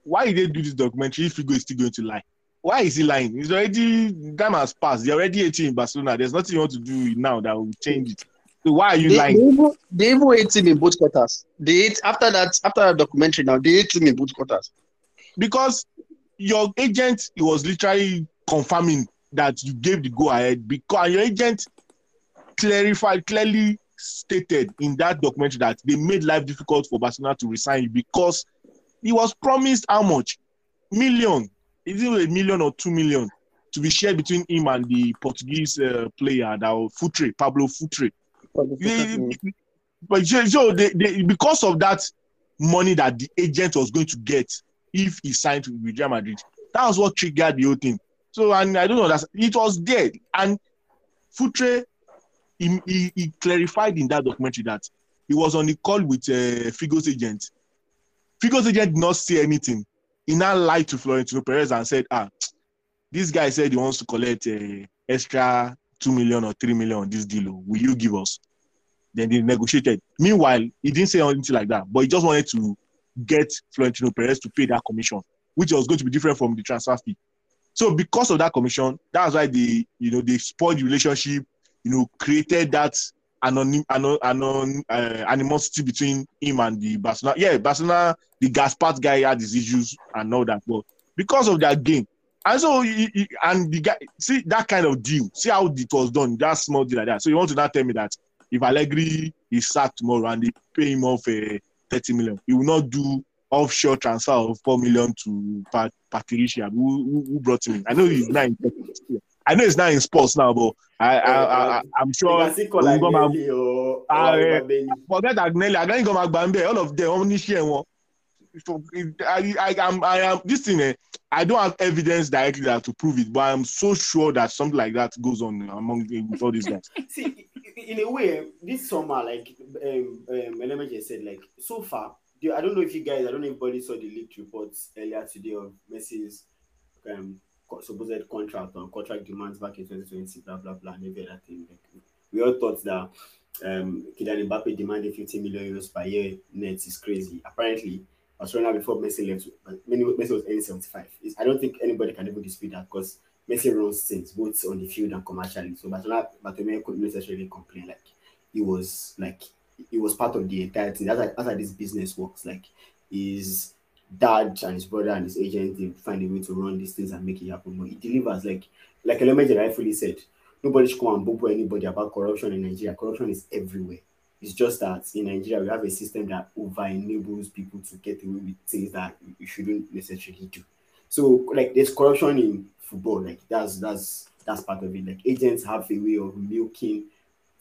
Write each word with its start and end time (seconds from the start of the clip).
why 0.04 0.26
did 0.26 0.36
they 0.36 0.48
do 0.48 0.62
this 0.64 0.74
documentary 0.74 1.28
if 1.28 1.36
figo 1.36 1.52
is 1.56 1.62
still 1.62 1.78
going 1.78 1.92
to 1.92 2.02
lie 2.02 2.24
why 2.64 2.82
is 2.82 2.96
he 2.96 3.04
lying 3.04 3.34
he's 3.36 3.52
already 3.52 4.12
time 4.36 4.54
has 4.54 4.74
passed 4.74 5.06
they're 5.06 5.16
already 5.16 5.44
18 5.44 5.68
in 5.68 5.74
barcelona 5.76 6.18
there's 6.18 6.34
nothing 6.34 6.54
you 6.56 6.60
want 6.62 6.72
to 6.72 6.80
do 6.80 7.14
now 7.16 7.40
that 7.42 7.56
will 7.56 7.70
change 7.82 8.14
it 8.14 8.26
so 8.66 8.72
why 8.72 8.90
are 8.90 8.98
you 8.98 9.10
They, 9.10 9.16
they, 9.16 9.18
lying 9.18 9.38
even, 9.38 9.72
they 9.92 10.12
even 10.12 10.34
ate 10.34 10.56
him 10.56 10.68
in 10.68 10.78
both 10.78 10.98
quarters. 10.98 11.46
They 11.60 11.88
ate 11.88 12.00
after 12.06 12.32
that 12.32 12.58
after 12.64 12.82
that 12.82 12.98
documentary. 12.98 13.44
Now 13.44 13.60
they 13.60 13.72
ate 13.80 13.94
him 13.94 14.08
in 14.08 14.16
both 14.16 14.34
quarters. 14.34 14.72
because 15.38 15.86
your 16.38 16.72
agent 16.78 17.30
he 17.36 17.42
was 17.44 17.66
literally 17.66 18.26
confirming 18.50 19.06
that 19.34 19.62
you 19.64 19.74
gave 19.74 20.04
the 20.04 20.10
go 20.10 20.30
ahead 20.30 20.66
because 20.68 21.10
your 21.12 21.22
agent 21.22 21.68
clarified 22.58 23.26
clearly 23.26 23.78
stated 23.98 24.74
in 24.80 24.96
that 24.98 25.22
documentary 25.22 25.60
that 25.60 25.80
they 25.86 25.96
made 25.98 26.24
life 26.24 26.46
difficult 26.46 26.88
for 26.90 27.00
Barcelona 27.00 27.36
to 27.36 27.48
resign 27.50 27.84
you 27.84 27.90
because 27.90 28.46
he 29.02 29.12
was 29.12 29.34
promised 29.34 29.86
how 29.90 30.04
much 30.04 30.38
million 30.92 31.50
is 31.86 32.02
it 32.02 32.30
a 32.30 32.32
million 32.32 32.62
or 32.62 32.74
two 32.74 32.92
million 32.92 33.30
to 33.74 33.80
be 33.80 33.90
shared 33.90 34.18
between 34.18 34.46
him 34.48 34.68
and 34.68 34.86
the 34.86 35.14
Portuguese 35.20 35.80
uh, 35.80 36.08
player 36.18 36.56
that 36.60 36.90
Futre 36.98 37.34
Pablo 37.38 37.68
Futre. 37.68 38.12
But 40.08 40.26
so, 40.28 40.74
they, 40.74 40.90
they 40.90 41.24
because 41.24 41.64
of 41.64 41.80
that 41.80 42.04
money 42.60 42.94
that 42.94 43.18
the 43.18 43.30
agent 43.38 43.76
was 43.76 43.90
going 43.90 44.06
to 44.08 44.18
get 44.18 44.52
if 44.94 45.20
he 45.24 45.34
signed 45.34 45.66
with 45.68 45.98
Real 45.98 46.10
Madrid, 46.10 46.40
that 46.74 46.86
was 46.86 47.00
what 47.00 47.16
triggered 47.16 47.58
the 47.58 47.64
whole 47.64 47.76
thing. 47.76 48.00
So 48.32 48.54
and 48.54 48.78
I 48.78 48.88
don't 48.88 48.98
know 48.98 49.08
that 49.08 49.24
it 49.34 49.56
was 49.56 49.82
there 49.82 50.12
and 50.36 50.60
Futre 51.38 51.84
he, 52.60 52.80
he, 52.86 53.12
he 53.16 53.32
clarified 53.42 53.98
in 53.98 54.08
that 54.10 54.24
documentary 54.24 54.64
that 54.64 54.88
he 55.28 55.36
was 55.36 55.56
on 55.56 55.66
the 55.66 55.76
call 55.76 56.04
with 56.04 56.30
uh, 56.30 56.70
Figo's 56.72 57.08
agent. 57.08 57.50
Figo's 58.42 58.68
agent 58.68 58.94
did 58.94 58.98
not 58.98 59.16
say 59.16 59.42
anything. 59.42 59.86
He 60.26 60.36
now 60.36 60.56
lied 60.56 60.88
to 60.90 60.98
Florentino 60.98 61.42
Perez 61.42 61.72
and 61.72 61.88
said, 61.88 62.06
ah, 62.12 62.30
this 63.12 63.30
guy 63.32 63.50
said 63.50 63.72
he 63.72 63.78
wants 63.78 63.98
to 64.00 64.06
collect 64.06 64.48
uh, 64.48 64.86
extra 65.08 65.76
two 66.00 66.12
million 66.12 66.44
or 66.44 66.54
three 66.54 66.74
million 66.74 66.98
on 66.98 67.10
this 67.10 67.26
deal. 67.26 67.50
oh. 67.50 67.64
Will 67.66 67.82
you 67.82 67.96
give 67.96 68.16
us? 68.16 68.40
Then 69.14 69.30
they 69.30 69.42
negotiated. 69.42 70.02
Meanwhile, 70.18 70.62
he 70.82 70.92
didn't 70.92 71.10
say 71.10 71.22
anything 71.22 71.56
like 71.56 71.68
that, 71.68 71.84
but 71.92 72.02
he 72.02 72.08
just 72.08 72.26
wanted 72.26 72.48
to 72.48 72.76
get 73.26 73.52
Florentino 73.74 74.12
Perez 74.12 74.40
to 74.40 74.50
pay 74.50 74.66
that 74.68 74.82
commission, 74.86 75.22
which 75.56 75.72
was 75.72 75.88
going 75.88 76.00
to 76.00 76.04
be 76.04 76.12
different 76.12 76.38
from 76.38 76.56
the 76.56 76.64
transfer 76.64 76.98
fee. 76.98 77.16
So 77.74 77.94
because 77.94 78.32
of 78.32 78.40
that 78.40 78.54
commission, 78.54 79.00
that's 79.12 79.36
why 79.36 79.48
they, 79.48 79.86
you 80.00 80.12
know, 80.12 80.22
they 80.22 80.38
spoiled 80.38 80.80
the 80.80 80.84
relationship, 80.84 81.46
you 81.84 81.92
know, 81.92 82.08
created 82.20 82.72
that 82.72 82.96
anonym, 83.44 83.84
anon, 83.90 84.18
anon, 84.24 84.84
uh, 84.90 85.26
animosity 85.28 85.84
between 85.84 86.26
him 86.42 86.60
and 86.60 86.80
the 86.82 86.98
Barcelona. 86.98 87.36
Yeah, 87.40 87.58
Barcelona, 87.58 88.16
the 88.40 88.50
Gaspart 88.50 89.02
guy 89.02 89.22
had 89.22 89.40
his 89.40 89.56
issues 89.56 89.96
and 90.16 90.34
all 90.34 90.46
that, 90.46 90.62
but 90.68 90.82
because 91.16 91.48
of 91.48 91.60
that 91.60 91.84
game, 91.84 92.08
and 92.46 92.60
so 92.60 92.82
he, 92.82 93.10
he- 93.14 93.28
and 93.44 93.72
the 93.72 93.80
guy 93.80 93.96
see 94.20 94.44
that 94.48 94.68
kind 94.68 94.86
of 94.86 95.02
deal, 95.02 95.30
see 95.34 95.50
how 95.50 95.66
it 95.68 95.88
was 95.94 96.12
done, 96.12 96.36
that 96.38 96.54
small 96.58 96.84
deal 96.84 96.98
like 97.00 97.08
that. 97.08 97.22
So 97.22 97.30
you 97.30 97.38
want 97.38 97.50
to 97.50 97.56
now 97.56 97.68
tell 97.68 97.84
me 97.84 97.94
that 97.94 98.12
if 98.52 98.62
Allegri 98.62 99.34
is 99.52 99.68
sacked 99.70 99.98
tomorrow 100.00 100.28
and 100.28 100.44
they 100.44 100.50
pay 100.76 100.92
him 100.92 101.04
off 101.06 101.26
uh, 101.28 101.58
30 101.90 102.14
million, 102.14 102.40
he 102.46 102.54
will 102.54 102.66
not 102.66 102.90
do 102.90 103.24
offshore 103.50 103.96
transfer 103.98 104.32
of 104.34 104.60
4 104.66 104.78
million 104.80 105.14
to 105.24 105.64
Pat 105.72 105.92
Patricia, 106.10 106.70
who, 106.70 107.04
who, 107.04 107.26
who 107.28 107.40
brought 107.40 107.66
him 107.66 107.76
in. 107.76 107.84
I 107.88 107.94
know 107.94 108.06
he's 108.06 108.28
not 108.30 108.46
in 108.46 108.58
I 109.46 109.56
know 109.56 109.64
it's 109.64 109.78
not 109.78 109.92
in 109.92 110.00
sports 110.00 110.38
now, 110.38 110.54
but 110.54 110.74
I, 111.00 111.20
I, 111.20 111.78
I, 111.78 111.82
I'm 111.98 112.14
sure 112.14 112.46
can 112.46 112.56
see 112.56 112.68
call 112.68 112.84
like 112.84 113.02
Ngoma- 113.02 113.50
or 113.50 114.06
or 114.10 114.40
eh. 114.40 114.86
Forget 115.08 115.36
Agnelli, 115.36 115.76
Agnelli 115.76 116.06
go 116.06 116.14
Magbambe, 116.14 116.66
all 116.68 116.78
of 116.80 116.96
them, 116.96 117.20
many 117.20 117.38
share 117.38 117.66
one? 117.66 117.84
So, 118.66 118.84
I, 119.28 119.56
I, 119.60 119.76
am, 119.80 120.04
I 120.04 120.20
am, 120.20 120.40
this 120.46 120.62
thing, 120.62 120.80
eh, 120.80 120.94
I 121.32 121.44
don't 121.44 121.60
have 121.60 121.76
evidence 121.80 122.30
directly 122.30 122.64
that 122.66 122.84
to 122.84 122.94
prove 122.94 123.18
it, 123.18 123.34
but 123.34 123.52
I'm 123.52 123.66
so 123.66 123.96
sure 123.96 124.32
that 124.34 124.52
something 124.52 124.78
like 124.78 124.94
that 124.94 125.14
goes 125.22 125.42
on 125.42 125.68
among 125.70 126.08
with 126.30 126.42
all 126.42 126.52
these 126.52 126.68
guys. 126.68 126.84
See, 127.10 127.50
in 127.76 128.00
a 128.00 128.10
way, 128.10 128.48
this 128.62 128.90
summer, 128.90 129.24
like 129.24 129.56
um, 129.84 130.26
um, 130.30 130.90
just 130.90 131.08
said, 131.08 131.24
like 131.24 131.42
so 131.60 131.82
far, 131.82 132.16
I 132.44 132.62
don't 132.62 132.76
know 132.76 132.82
if 132.82 132.94
you 132.94 133.04
guys, 133.04 133.26
I 133.26 133.32
don't 133.32 133.42
know 133.42 133.48
if 133.48 133.54
anybody 133.54 133.82
saw 133.82 133.94
the 133.94 134.02
leaked 134.02 134.38
reports 134.38 134.90
earlier 134.98 135.28
today 135.32 135.56
of 135.56 135.74
Messi's 135.92 136.44
um, 137.10 137.40
supposed 137.82 138.30
contract 138.30 138.76
or 138.76 138.88
contract 138.90 139.26
demands 139.26 139.60
back 139.60 139.78
in 139.80 139.88
2020, 139.88 140.42
blah 140.42 140.58
blah 140.58 140.74
blah, 140.74 140.94
and 140.94 141.06
every 141.06 141.28
other 141.28 141.42
thing. 141.46 141.66
Like, 141.70 141.80
we 142.32 142.42
all 142.42 142.54
thought 142.60 142.84
that 142.84 143.10
um, 143.64 144.08
Kylian 144.20 144.48
Mbappe 144.48 144.76
demanding 144.76 145.14
50 145.14 145.40
million 145.40 145.76
euros 145.76 145.94
per 145.94 146.06
year 146.06 146.38
net 146.54 146.76
is 146.76 146.98
crazy. 146.98 147.42
Apparently, 147.46 148.04
Barcelona 148.38 148.78
before 148.78 148.98
Messi 148.98 149.30
left, 149.30 149.48
Messi 149.88 150.32
was 150.32 150.44
earning 150.48 150.62
75. 150.62 151.08
It's- 151.22 151.36
I 151.38 151.44
don't 151.44 151.60
think 151.60 151.78
anybody 151.82 152.14
can 152.14 152.28
even 152.28 152.42
dispute 152.42 152.72
that 152.72 152.86
because 152.90 153.20
Messi 153.50 153.76
runs 153.76 154.04
things 154.04 154.32
both 154.32 154.64
on 154.66 154.80
the 154.80 154.88
field 154.88 155.12
and 155.14 155.26
commercially. 155.26 155.76
So 155.76 155.90
Barcelona, 155.90 156.30
Bartomeu 156.44 156.84
couldn't 156.84 157.02
necessarily 157.04 157.48
complain. 157.48 157.88
Like 157.88 158.02
he 158.52 158.62
was 158.62 159.14
like 159.18 159.44
he 159.90 160.00
was 160.00 160.16
part 160.16 160.36
of 160.36 160.48
the 160.50 160.64
entire 160.64 160.94
thing. 160.94 161.08
That's 161.08 161.20
like 161.20 161.36
that's 161.36 161.48
how 161.50 161.56
this 161.56 161.72
business 161.72 162.18
works. 162.18 162.46
Like 162.46 162.66
his 163.10 163.74
dad 164.18 164.60
and 164.64 164.74
his 164.76 164.86
brother 164.86 165.10
and 165.10 165.26
his 165.26 165.38
agent 165.38 165.78
they 165.78 165.90
find 165.90 166.24
a 166.24 166.34
way 166.34 166.42
to 166.42 166.54
run 166.54 166.78
these 166.78 166.94
things 166.94 167.12
and 167.12 167.26
make 167.26 167.42
it 167.42 167.50
happen. 167.50 167.74
But 167.78 167.90
he 167.90 167.96
delivers 167.96 168.46
like 168.46 168.64
like 169.04 169.20
Elemeji 169.20 169.58
rightfully 169.58 169.94
said. 169.94 170.18
Nobody 170.62 170.88
should 170.88 171.00
come 171.00 171.16
and 171.16 171.26
bumble 171.26 171.50
anybody 171.50 171.86
about 171.86 172.14
corruption 172.14 172.54
in 172.54 172.62
Nigeria. 172.62 172.96
Corruption 172.96 173.30
is 173.30 173.46
everywhere. 173.52 173.98
It's 174.42 174.54
just 174.54 174.80
that 174.80 175.06
in 175.14 175.26
Nigeria 175.26 175.62
we 175.62 175.70
have 175.70 175.84
a 175.84 175.90
system 175.90 176.28
that 176.28 176.50
over 176.58 176.86
enables 176.86 177.50
people 177.50 177.80
to 177.90 177.96
get 177.98 178.24
away 178.24 178.40
with 178.40 178.56
things 178.68 178.92
that 178.94 179.18
you 179.40 179.46
shouldn't 179.48 179.94
necessarily 179.94 180.46
do. 180.46 180.64
So 181.10 181.46
like 181.54 181.74
there's 181.74 181.94
corruption 181.94 182.40
in 182.40 182.66
football, 182.80 183.22
like 183.22 183.40
that's 183.50 183.78
that's 183.80 184.30
that's 184.46 184.62
part 184.62 184.84
of 184.84 184.96
it. 184.96 185.06
Like 185.06 185.20
agents 185.26 185.64
have 185.64 185.90
a 185.90 185.98
way 185.98 186.18
of 186.18 186.36
milking 186.36 187.06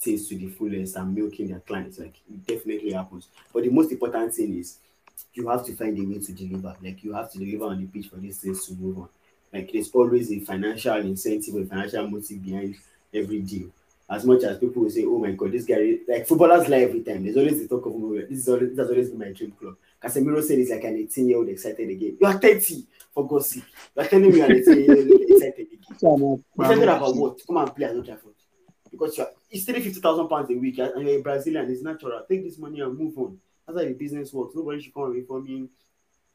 things 0.01 0.29
to 0.29 0.37
the 0.37 0.49
fullest 0.49 0.97
and 0.97 1.15
milking 1.15 1.49
their 1.49 1.61
clients. 1.61 1.99
Like 1.99 2.17
it 2.29 2.47
definitely 2.47 2.93
happens. 2.93 3.29
But 3.53 3.65
the 3.65 3.71
most 3.71 3.93
important 3.93 4.35
thing 4.35 4.59
is 4.59 4.79
you 5.35 5.49
have 5.49 5.65
to 5.67 5.75
find 5.75 5.99
a 5.99 6.03
way 6.03 6.19
to 6.19 6.33
deliver. 6.33 6.77
Like 6.83 7.03
you 7.05 7.13
have 7.15 7.31
to 7.33 7.39
deliver 7.39 7.65
on 7.65 7.81
the 7.81 7.87
pitch 7.87 8.11
for 8.11 8.17
these 8.17 8.39
things 8.39 8.67
to 8.67 8.75
move 8.75 8.99
on. 8.99 9.09
Like 9.53 9.71
there's 9.73 9.91
always 9.91 10.33
a 10.33 10.41
financial 10.41 10.97
incentive 10.97 11.55
or 11.55 11.65
financial 11.65 12.09
motive 12.09 12.43
behind 12.43 12.77
every 13.13 13.41
deal. 13.41 13.69
As 14.09 14.25
much 14.25 14.43
as 14.43 14.59
people 14.59 14.83
will 14.83 14.91
say, 14.91 15.05
"Oh 15.07 15.19
my 15.19 15.33
God, 15.33 15.53
this 15.53 15.65
guy," 15.65 15.99
like 16.09 16.27
footballers 16.27 16.69
lie 16.69 16.81
every 16.81 17.01
time. 17.01 17.25
There's 17.25 17.37
always 17.37 17.61
the 17.61 17.69
talk 17.69 17.87
of, 17.87 17.93
"Oh, 17.95 18.15
this 18.15 18.41
is 18.41 18.49
always, 18.49 18.71
this 18.71 18.79
has 18.79 18.91
always 18.91 19.09
been 19.11 19.19
my 19.19 19.33
dream 19.33 19.53
club." 19.53 19.77
Casemiro 20.03 20.43
said 20.43 20.59
it's 20.59 20.71
like 20.71 20.85
an 20.85 20.97
18 20.97 21.29
year 21.29 21.39
old 21.39 21.49
excited 21.49 21.89
again. 21.89 22.17
You 22.21 22.27
are 22.27 22.39
30 22.39 22.85
for 23.15 23.27
God's 23.27 23.47
sake. 23.47 23.65
You 23.95 24.03
are 24.03 24.09
telling 24.09 24.33
me 24.33 24.41
are 24.41 24.53
18 24.53 24.81
year 24.81 24.97
old 24.99 25.21
excited 25.29 25.69
again. 25.73 26.45
Excited 26.59 26.83
about 26.89 27.17
what? 27.17 27.47
Come 27.47 27.57
and 27.59 27.77
play 27.77 27.87
at 27.87 27.95
Old 27.95 28.05
Trafford. 28.05 28.35
Because 28.91 29.17
you're, 29.17 29.29
it's 29.51 29.63
still 29.63 29.77
50,000 29.77 30.29
pounds 30.29 30.51
a 30.51 30.55
week 30.55 30.79
and 30.79 31.07
you're 31.07 31.21
a 31.21 31.23
Brazilian. 31.23 31.71
It's 31.71 31.83
natural. 31.83 32.23
Take 32.29 32.45
this 32.45 32.59
money 32.59 32.81
and 32.81 32.99
move 32.99 33.17
on. 33.17 33.39
That's 33.67 33.79
how 33.79 33.85
the 33.85 33.95
business 33.95 34.33
works. 34.33 34.55
Nobody 34.55 34.83
should 34.83 34.95
come 34.95 35.05
and 35.05 35.17
inform 35.17 35.45
me. 35.45 35.69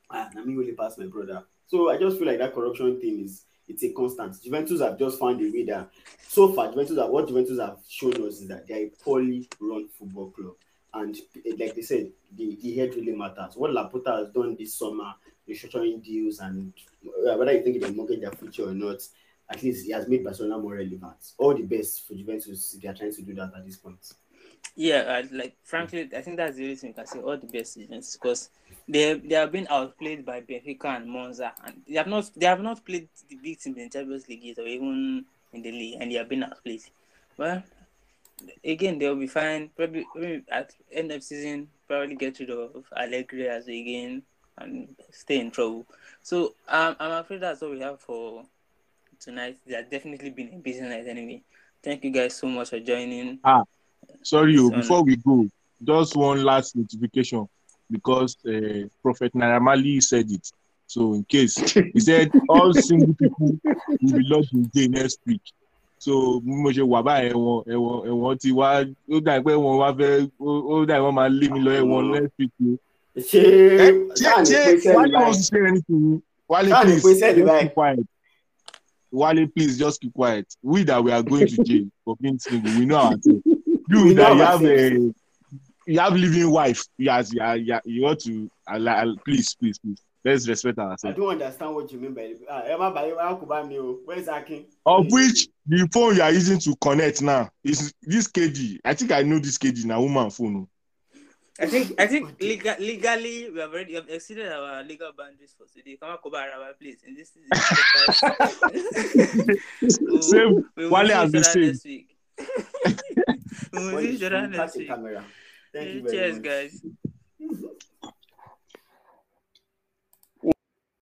Ah, 0.10 0.30
I 0.36 0.44
mean, 0.44 0.58
really 0.58 0.74
pass 0.74 0.98
my 0.98 1.08
brother. 1.08 1.44
So 1.68 1.90
I 1.90 1.98
just 1.98 2.18
feel 2.18 2.28
like 2.28 2.40
that 2.40 2.54
corruption 2.54 3.00
thing 3.00 3.26
is 3.26 3.44
it's 3.68 3.84
a 3.84 3.92
constant. 3.92 4.42
Juventus 4.42 4.82
have 4.82 4.98
just 4.98 5.20
found 5.20 5.42
a 5.42 5.52
way 5.52 5.66
that 5.66 5.90
so 6.28 6.54
far 6.54 6.70
Juventus 6.70 6.98
have 6.98 7.10
what 7.10 7.28
Juventus 7.28 7.60
have 7.60 7.80
shown 7.88 8.14
us 8.26 8.42
is 8.42 8.48
that 8.48 8.68
they're 8.68 8.86
a 8.86 8.92
poorly 9.04 9.50
run 9.60 9.88
football 9.90 10.32
club. 10.32 10.54
And 10.94 11.16
eh, 11.46 11.54
like 11.60 11.76
they 11.76 11.82
said, 11.82 12.12
the, 12.36 12.58
the 12.62 12.76
head 12.76 12.96
really 12.96 13.12
matters. 13.12 13.56
What 13.58 13.72
Laporta 13.72 14.20
has 14.20 14.30
done 14.34 14.56
this 14.58 14.76
summer, 14.76 15.14
restructuring 15.48 16.04
deals 16.04 16.40
and 16.40 16.74
uh, 17.06 17.36
whether 17.36 17.52
you 17.52 17.64
think 17.64 17.82
they 17.82 17.92
mortgage 17.92 18.22
their 18.22 18.32
future 18.32 18.70
or 18.70 18.74
not, 18.74 19.02
at 19.50 19.64
least 19.64 19.86
he 19.86 19.92
has 19.92 20.08
made 20.08 20.24
Barcelona 20.24 20.58
more 20.58 20.76
relevant. 20.76 21.34
All 21.38 21.54
the 21.54 21.64
best 21.64 22.08
for 22.08 22.14
Juventus. 22.14 22.78
They 22.82 22.88
are 22.88 22.94
trying 22.94 23.14
to 23.14 23.22
do 23.22 23.34
that 23.36 23.52
at 23.56 23.66
this 23.66 23.78
point. 23.78 24.00
Yeah, 24.76 25.24
like 25.32 25.56
frankly, 25.64 26.10
I 26.16 26.22
think 26.22 26.38
that's 26.38 26.58
the 26.58 26.66
reason 26.68 26.90
we 26.90 26.94
can 26.94 27.08
say 27.08 27.20
all 27.20 27.38
the 27.38 27.48
best 27.48 27.74
seasons 27.74 28.16
because 28.16 28.50
they 28.88 29.14
they 29.16 29.36
have 29.36 29.52
been 29.52 29.68
outplayed 29.70 30.26
by 30.26 30.42
Benfica 30.42 30.98
and 30.98 31.10
Monza, 31.10 31.54
and 31.66 31.82
they 31.88 31.96
have 31.96 32.08
not 32.08 32.30
they 32.36 32.46
have 32.46 32.62
not 32.62 32.86
played 32.86 33.10
the 33.30 33.36
big 33.36 33.60
teams 33.60 33.78
in 33.78 33.84
the 33.84 33.90
Champions 33.90 34.28
League 34.28 34.44
yet 34.44 34.60
or 34.60 34.68
even 34.68 35.26
in 35.54 35.62
the 35.62 35.72
league, 35.72 35.98
and 36.00 36.12
they 36.12 36.16
have 36.16 36.30
been 36.30 36.44
outplayed. 36.44 36.84
Well, 37.38 37.64
again, 38.64 39.00
they'll 39.00 39.16
be 39.16 39.28
fine. 39.28 39.70
Probably, 39.76 40.06
at 40.50 40.74
end 40.92 41.12
of 41.12 41.24
season, 41.24 41.70
probably 41.88 42.16
get 42.16 42.40
rid 42.40 42.50
of 42.50 42.86
Allegri 42.96 43.48
as 43.48 43.68
again 43.68 44.24
and 44.58 44.96
stay 45.12 45.40
in 45.40 45.52
trouble. 45.52 45.86
So 46.22 46.56
um, 46.68 46.96
I'm 47.00 47.12
afraid 47.12 47.42
that's 47.42 47.62
all 47.62 47.72
we 47.72 47.80
have 47.82 48.00
for 48.00 48.44
tonight. 49.20 49.58
It 49.66 49.76
has 49.76 49.86
definitely 49.90 50.30
been 50.32 50.54
a 50.54 50.58
busy 50.58 50.82
night 50.82 51.08
anyway. 51.08 51.42
Thank 51.84 52.04
you 52.04 52.12
guys 52.12 52.36
so 52.36 52.48
much 52.48 52.70
for 52.70 52.80
joining. 52.80 53.40
Sorry, 54.24 54.58
Sorry. 54.58 54.70
before 54.78 55.04
we 55.04 55.16
go, 55.18 55.48
just 55.84 56.16
one 56.16 56.44
last 56.44 56.76
notification 56.76 57.48
because 57.90 58.36
uh, 58.46 58.88
Prophet 59.02 59.34
Naramali 59.34 60.02
said 60.04 60.30
it. 60.32 60.52
So, 60.88 61.14
in 61.14 61.24
case 61.26 61.58
he 61.94 62.00
said 62.00 62.32
all 62.50 62.74
single 62.74 63.14
people 63.14 63.58
will 64.02 64.14
be 64.18 64.24
lodged 64.28 64.54
in 64.54 64.70
jail 64.74 64.90
next 64.90 65.20
week. 65.26 65.42
So, 66.00 66.40
bí 66.40 66.54
mo 66.64 66.70
ṣe 66.72 66.84
wà 66.88 67.02
báyìí 67.04 67.32
ẹ̀wọ̀n 67.34 67.64
ẹ̀wọ̀n 67.74 68.08
ẹ̀wọ̀n 68.10 68.40
ti 68.40 68.52
wá 68.52 68.86
ó 69.12 69.20
dà 69.26 69.42
pé 69.46 69.52
wọ́n 69.64 69.78
wá 69.82 69.90
fẹ́ 69.98 70.30
ó 70.40 70.50
ó 70.74 70.86
dà 70.86 70.96
wọ́n 71.04 71.14
máa 71.18 71.30
lé 71.30 71.48
mi 71.54 71.60
lọ 71.60 71.72
ẹ̀wọ̀n 71.82 72.06
next 72.14 72.34
week. 72.40 72.52
o. 72.64 72.78
ṣé 73.18 73.44
Ṣé 74.14 74.78
ṣé 74.84 74.96
Wale 74.96 75.14
wants 75.14 75.38
to 75.38 75.44
say 75.44 75.60
anything? 75.68 76.22
Wale, 76.48 76.70
please, 76.84 77.04
pé 77.04 77.10
just 77.10 77.20
sẹ́ẹ̀dì 77.22 77.60
keep 77.60 77.74
quiet. 77.74 78.00
Wale, 79.12 79.48
please 79.48 79.78
just 79.80 80.02
keep 80.02 80.14
quiet. 80.14 80.46
We 80.62 80.84
that 80.84 81.04
we 81.04 81.12
are 81.12 81.24
going 81.24 81.48
to 81.48 81.64
jail 81.64 81.88
for 82.06 82.16
being 82.22 82.40
single, 82.40 82.72
we 82.80 82.86
know 82.86 82.98
our 82.98 83.18
thing. 83.18 83.42
You 83.90 84.04
We 84.06 84.14
that 84.16 84.36
you 84.36 84.42
have 84.42 84.64
a 84.64 85.14
you 85.88 86.00
have 86.00 86.14
living 86.14 86.52
wife. 86.52 86.84
Yes, 86.98 87.32
yeah, 87.34 87.54
yeah. 87.54 87.80
You 87.86 88.04
want 88.04 88.20
to 88.22 88.50
allow, 88.68 89.16
please, 89.24 89.56
please, 89.56 89.80
please. 89.80 90.02
Let's 90.26 90.48
respect 90.50 90.78
ourselves. 90.78 91.06
I 91.06 91.18
don't 91.18 91.30
understand 91.30 91.74
what 91.74 91.90
you 91.94 92.00
mean 92.00 92.14
by 92.14 92.34
ah, 92.50 92.62
ẹ 92.68 92.76
má 92.78 92.90
bàa 92.94 93.04
ẹ 93.08 93.16
má 93.16 93.40
kó 93.40 93.46
bá 93.48 93.64
mi 93.66 93.78
o. 93.80 94.00
Where's 94.04 94.28
Akin? 94.28 94.66
Of 94.86 95.06
which 95.10 95.48
the 95.66 95.88
phone 95.94 96.18
you 96.18 96.22
are 96.22 96.32
using 96.34 96.60
to 96.60 96.76
connect 96.82 97.22
now 97.22 97.50
is 97.64 97.94
this 98.02 98.28
KG. 98.28 98.80
I 98.84 98.94
think 98.94 99.14
I 99.14 99.22
know 99.24 99.40
this 99.40 99.58
KG 99.58 99.86
now, 99.86 100.02
woman 100.02 100.30
phone. 100.30 100.56
oh. 100.58 100.70
I 101.60 101.66
think 101.66 102.00
I 102.00 102.08
think 102.08 102.40
legal, 102.42 102.76
legally 102.78 103.50
we 103.50 103.60
have 103.60 103.72
already 103.72 103.94
have 103.96 104.10
exceeded 104.10 104.52
our 104.52 104.84
legal 104.84 105.12
boundaries 105.18 105.56
for 105.58 105.66
today. 105.74 105.96
Come 106.00 106.10
on, 106.12 106.18
Koba 106.18 106.38
Araba, 106.38 106.74
please. 106.78 106.98
In 107.08 107.16
this, 107.16 107.32
this 107.32 107.44
we'll, 110.02 110.22
Same. 110.22 110.70
we 110.76 110.84
will 110.84 110.92
Wale 110.92 111.08
has 111.08 111.32
been 111.32 111.42
other 111.42 111.74
saved. 111.74 112.12
Next 112.38 113.04
we 113.74 113.80
will 113.86 113.98
see 113.98 114.14
is 114.14 114.16
each 114.16 114.24
other 114.24 114.42
you 114.42 114.48
next 114.48 114.58
catch 114.58 114.74
the 114.74 114.80
week. 114.80 114.88
camera? 114.88 115.24
Thank 115.74 115.94
you 115.94 116.02
very 116.04 116.16
Cheers, 116.16 116.36
much. 116.36 116.44
guys. 116.44 116.82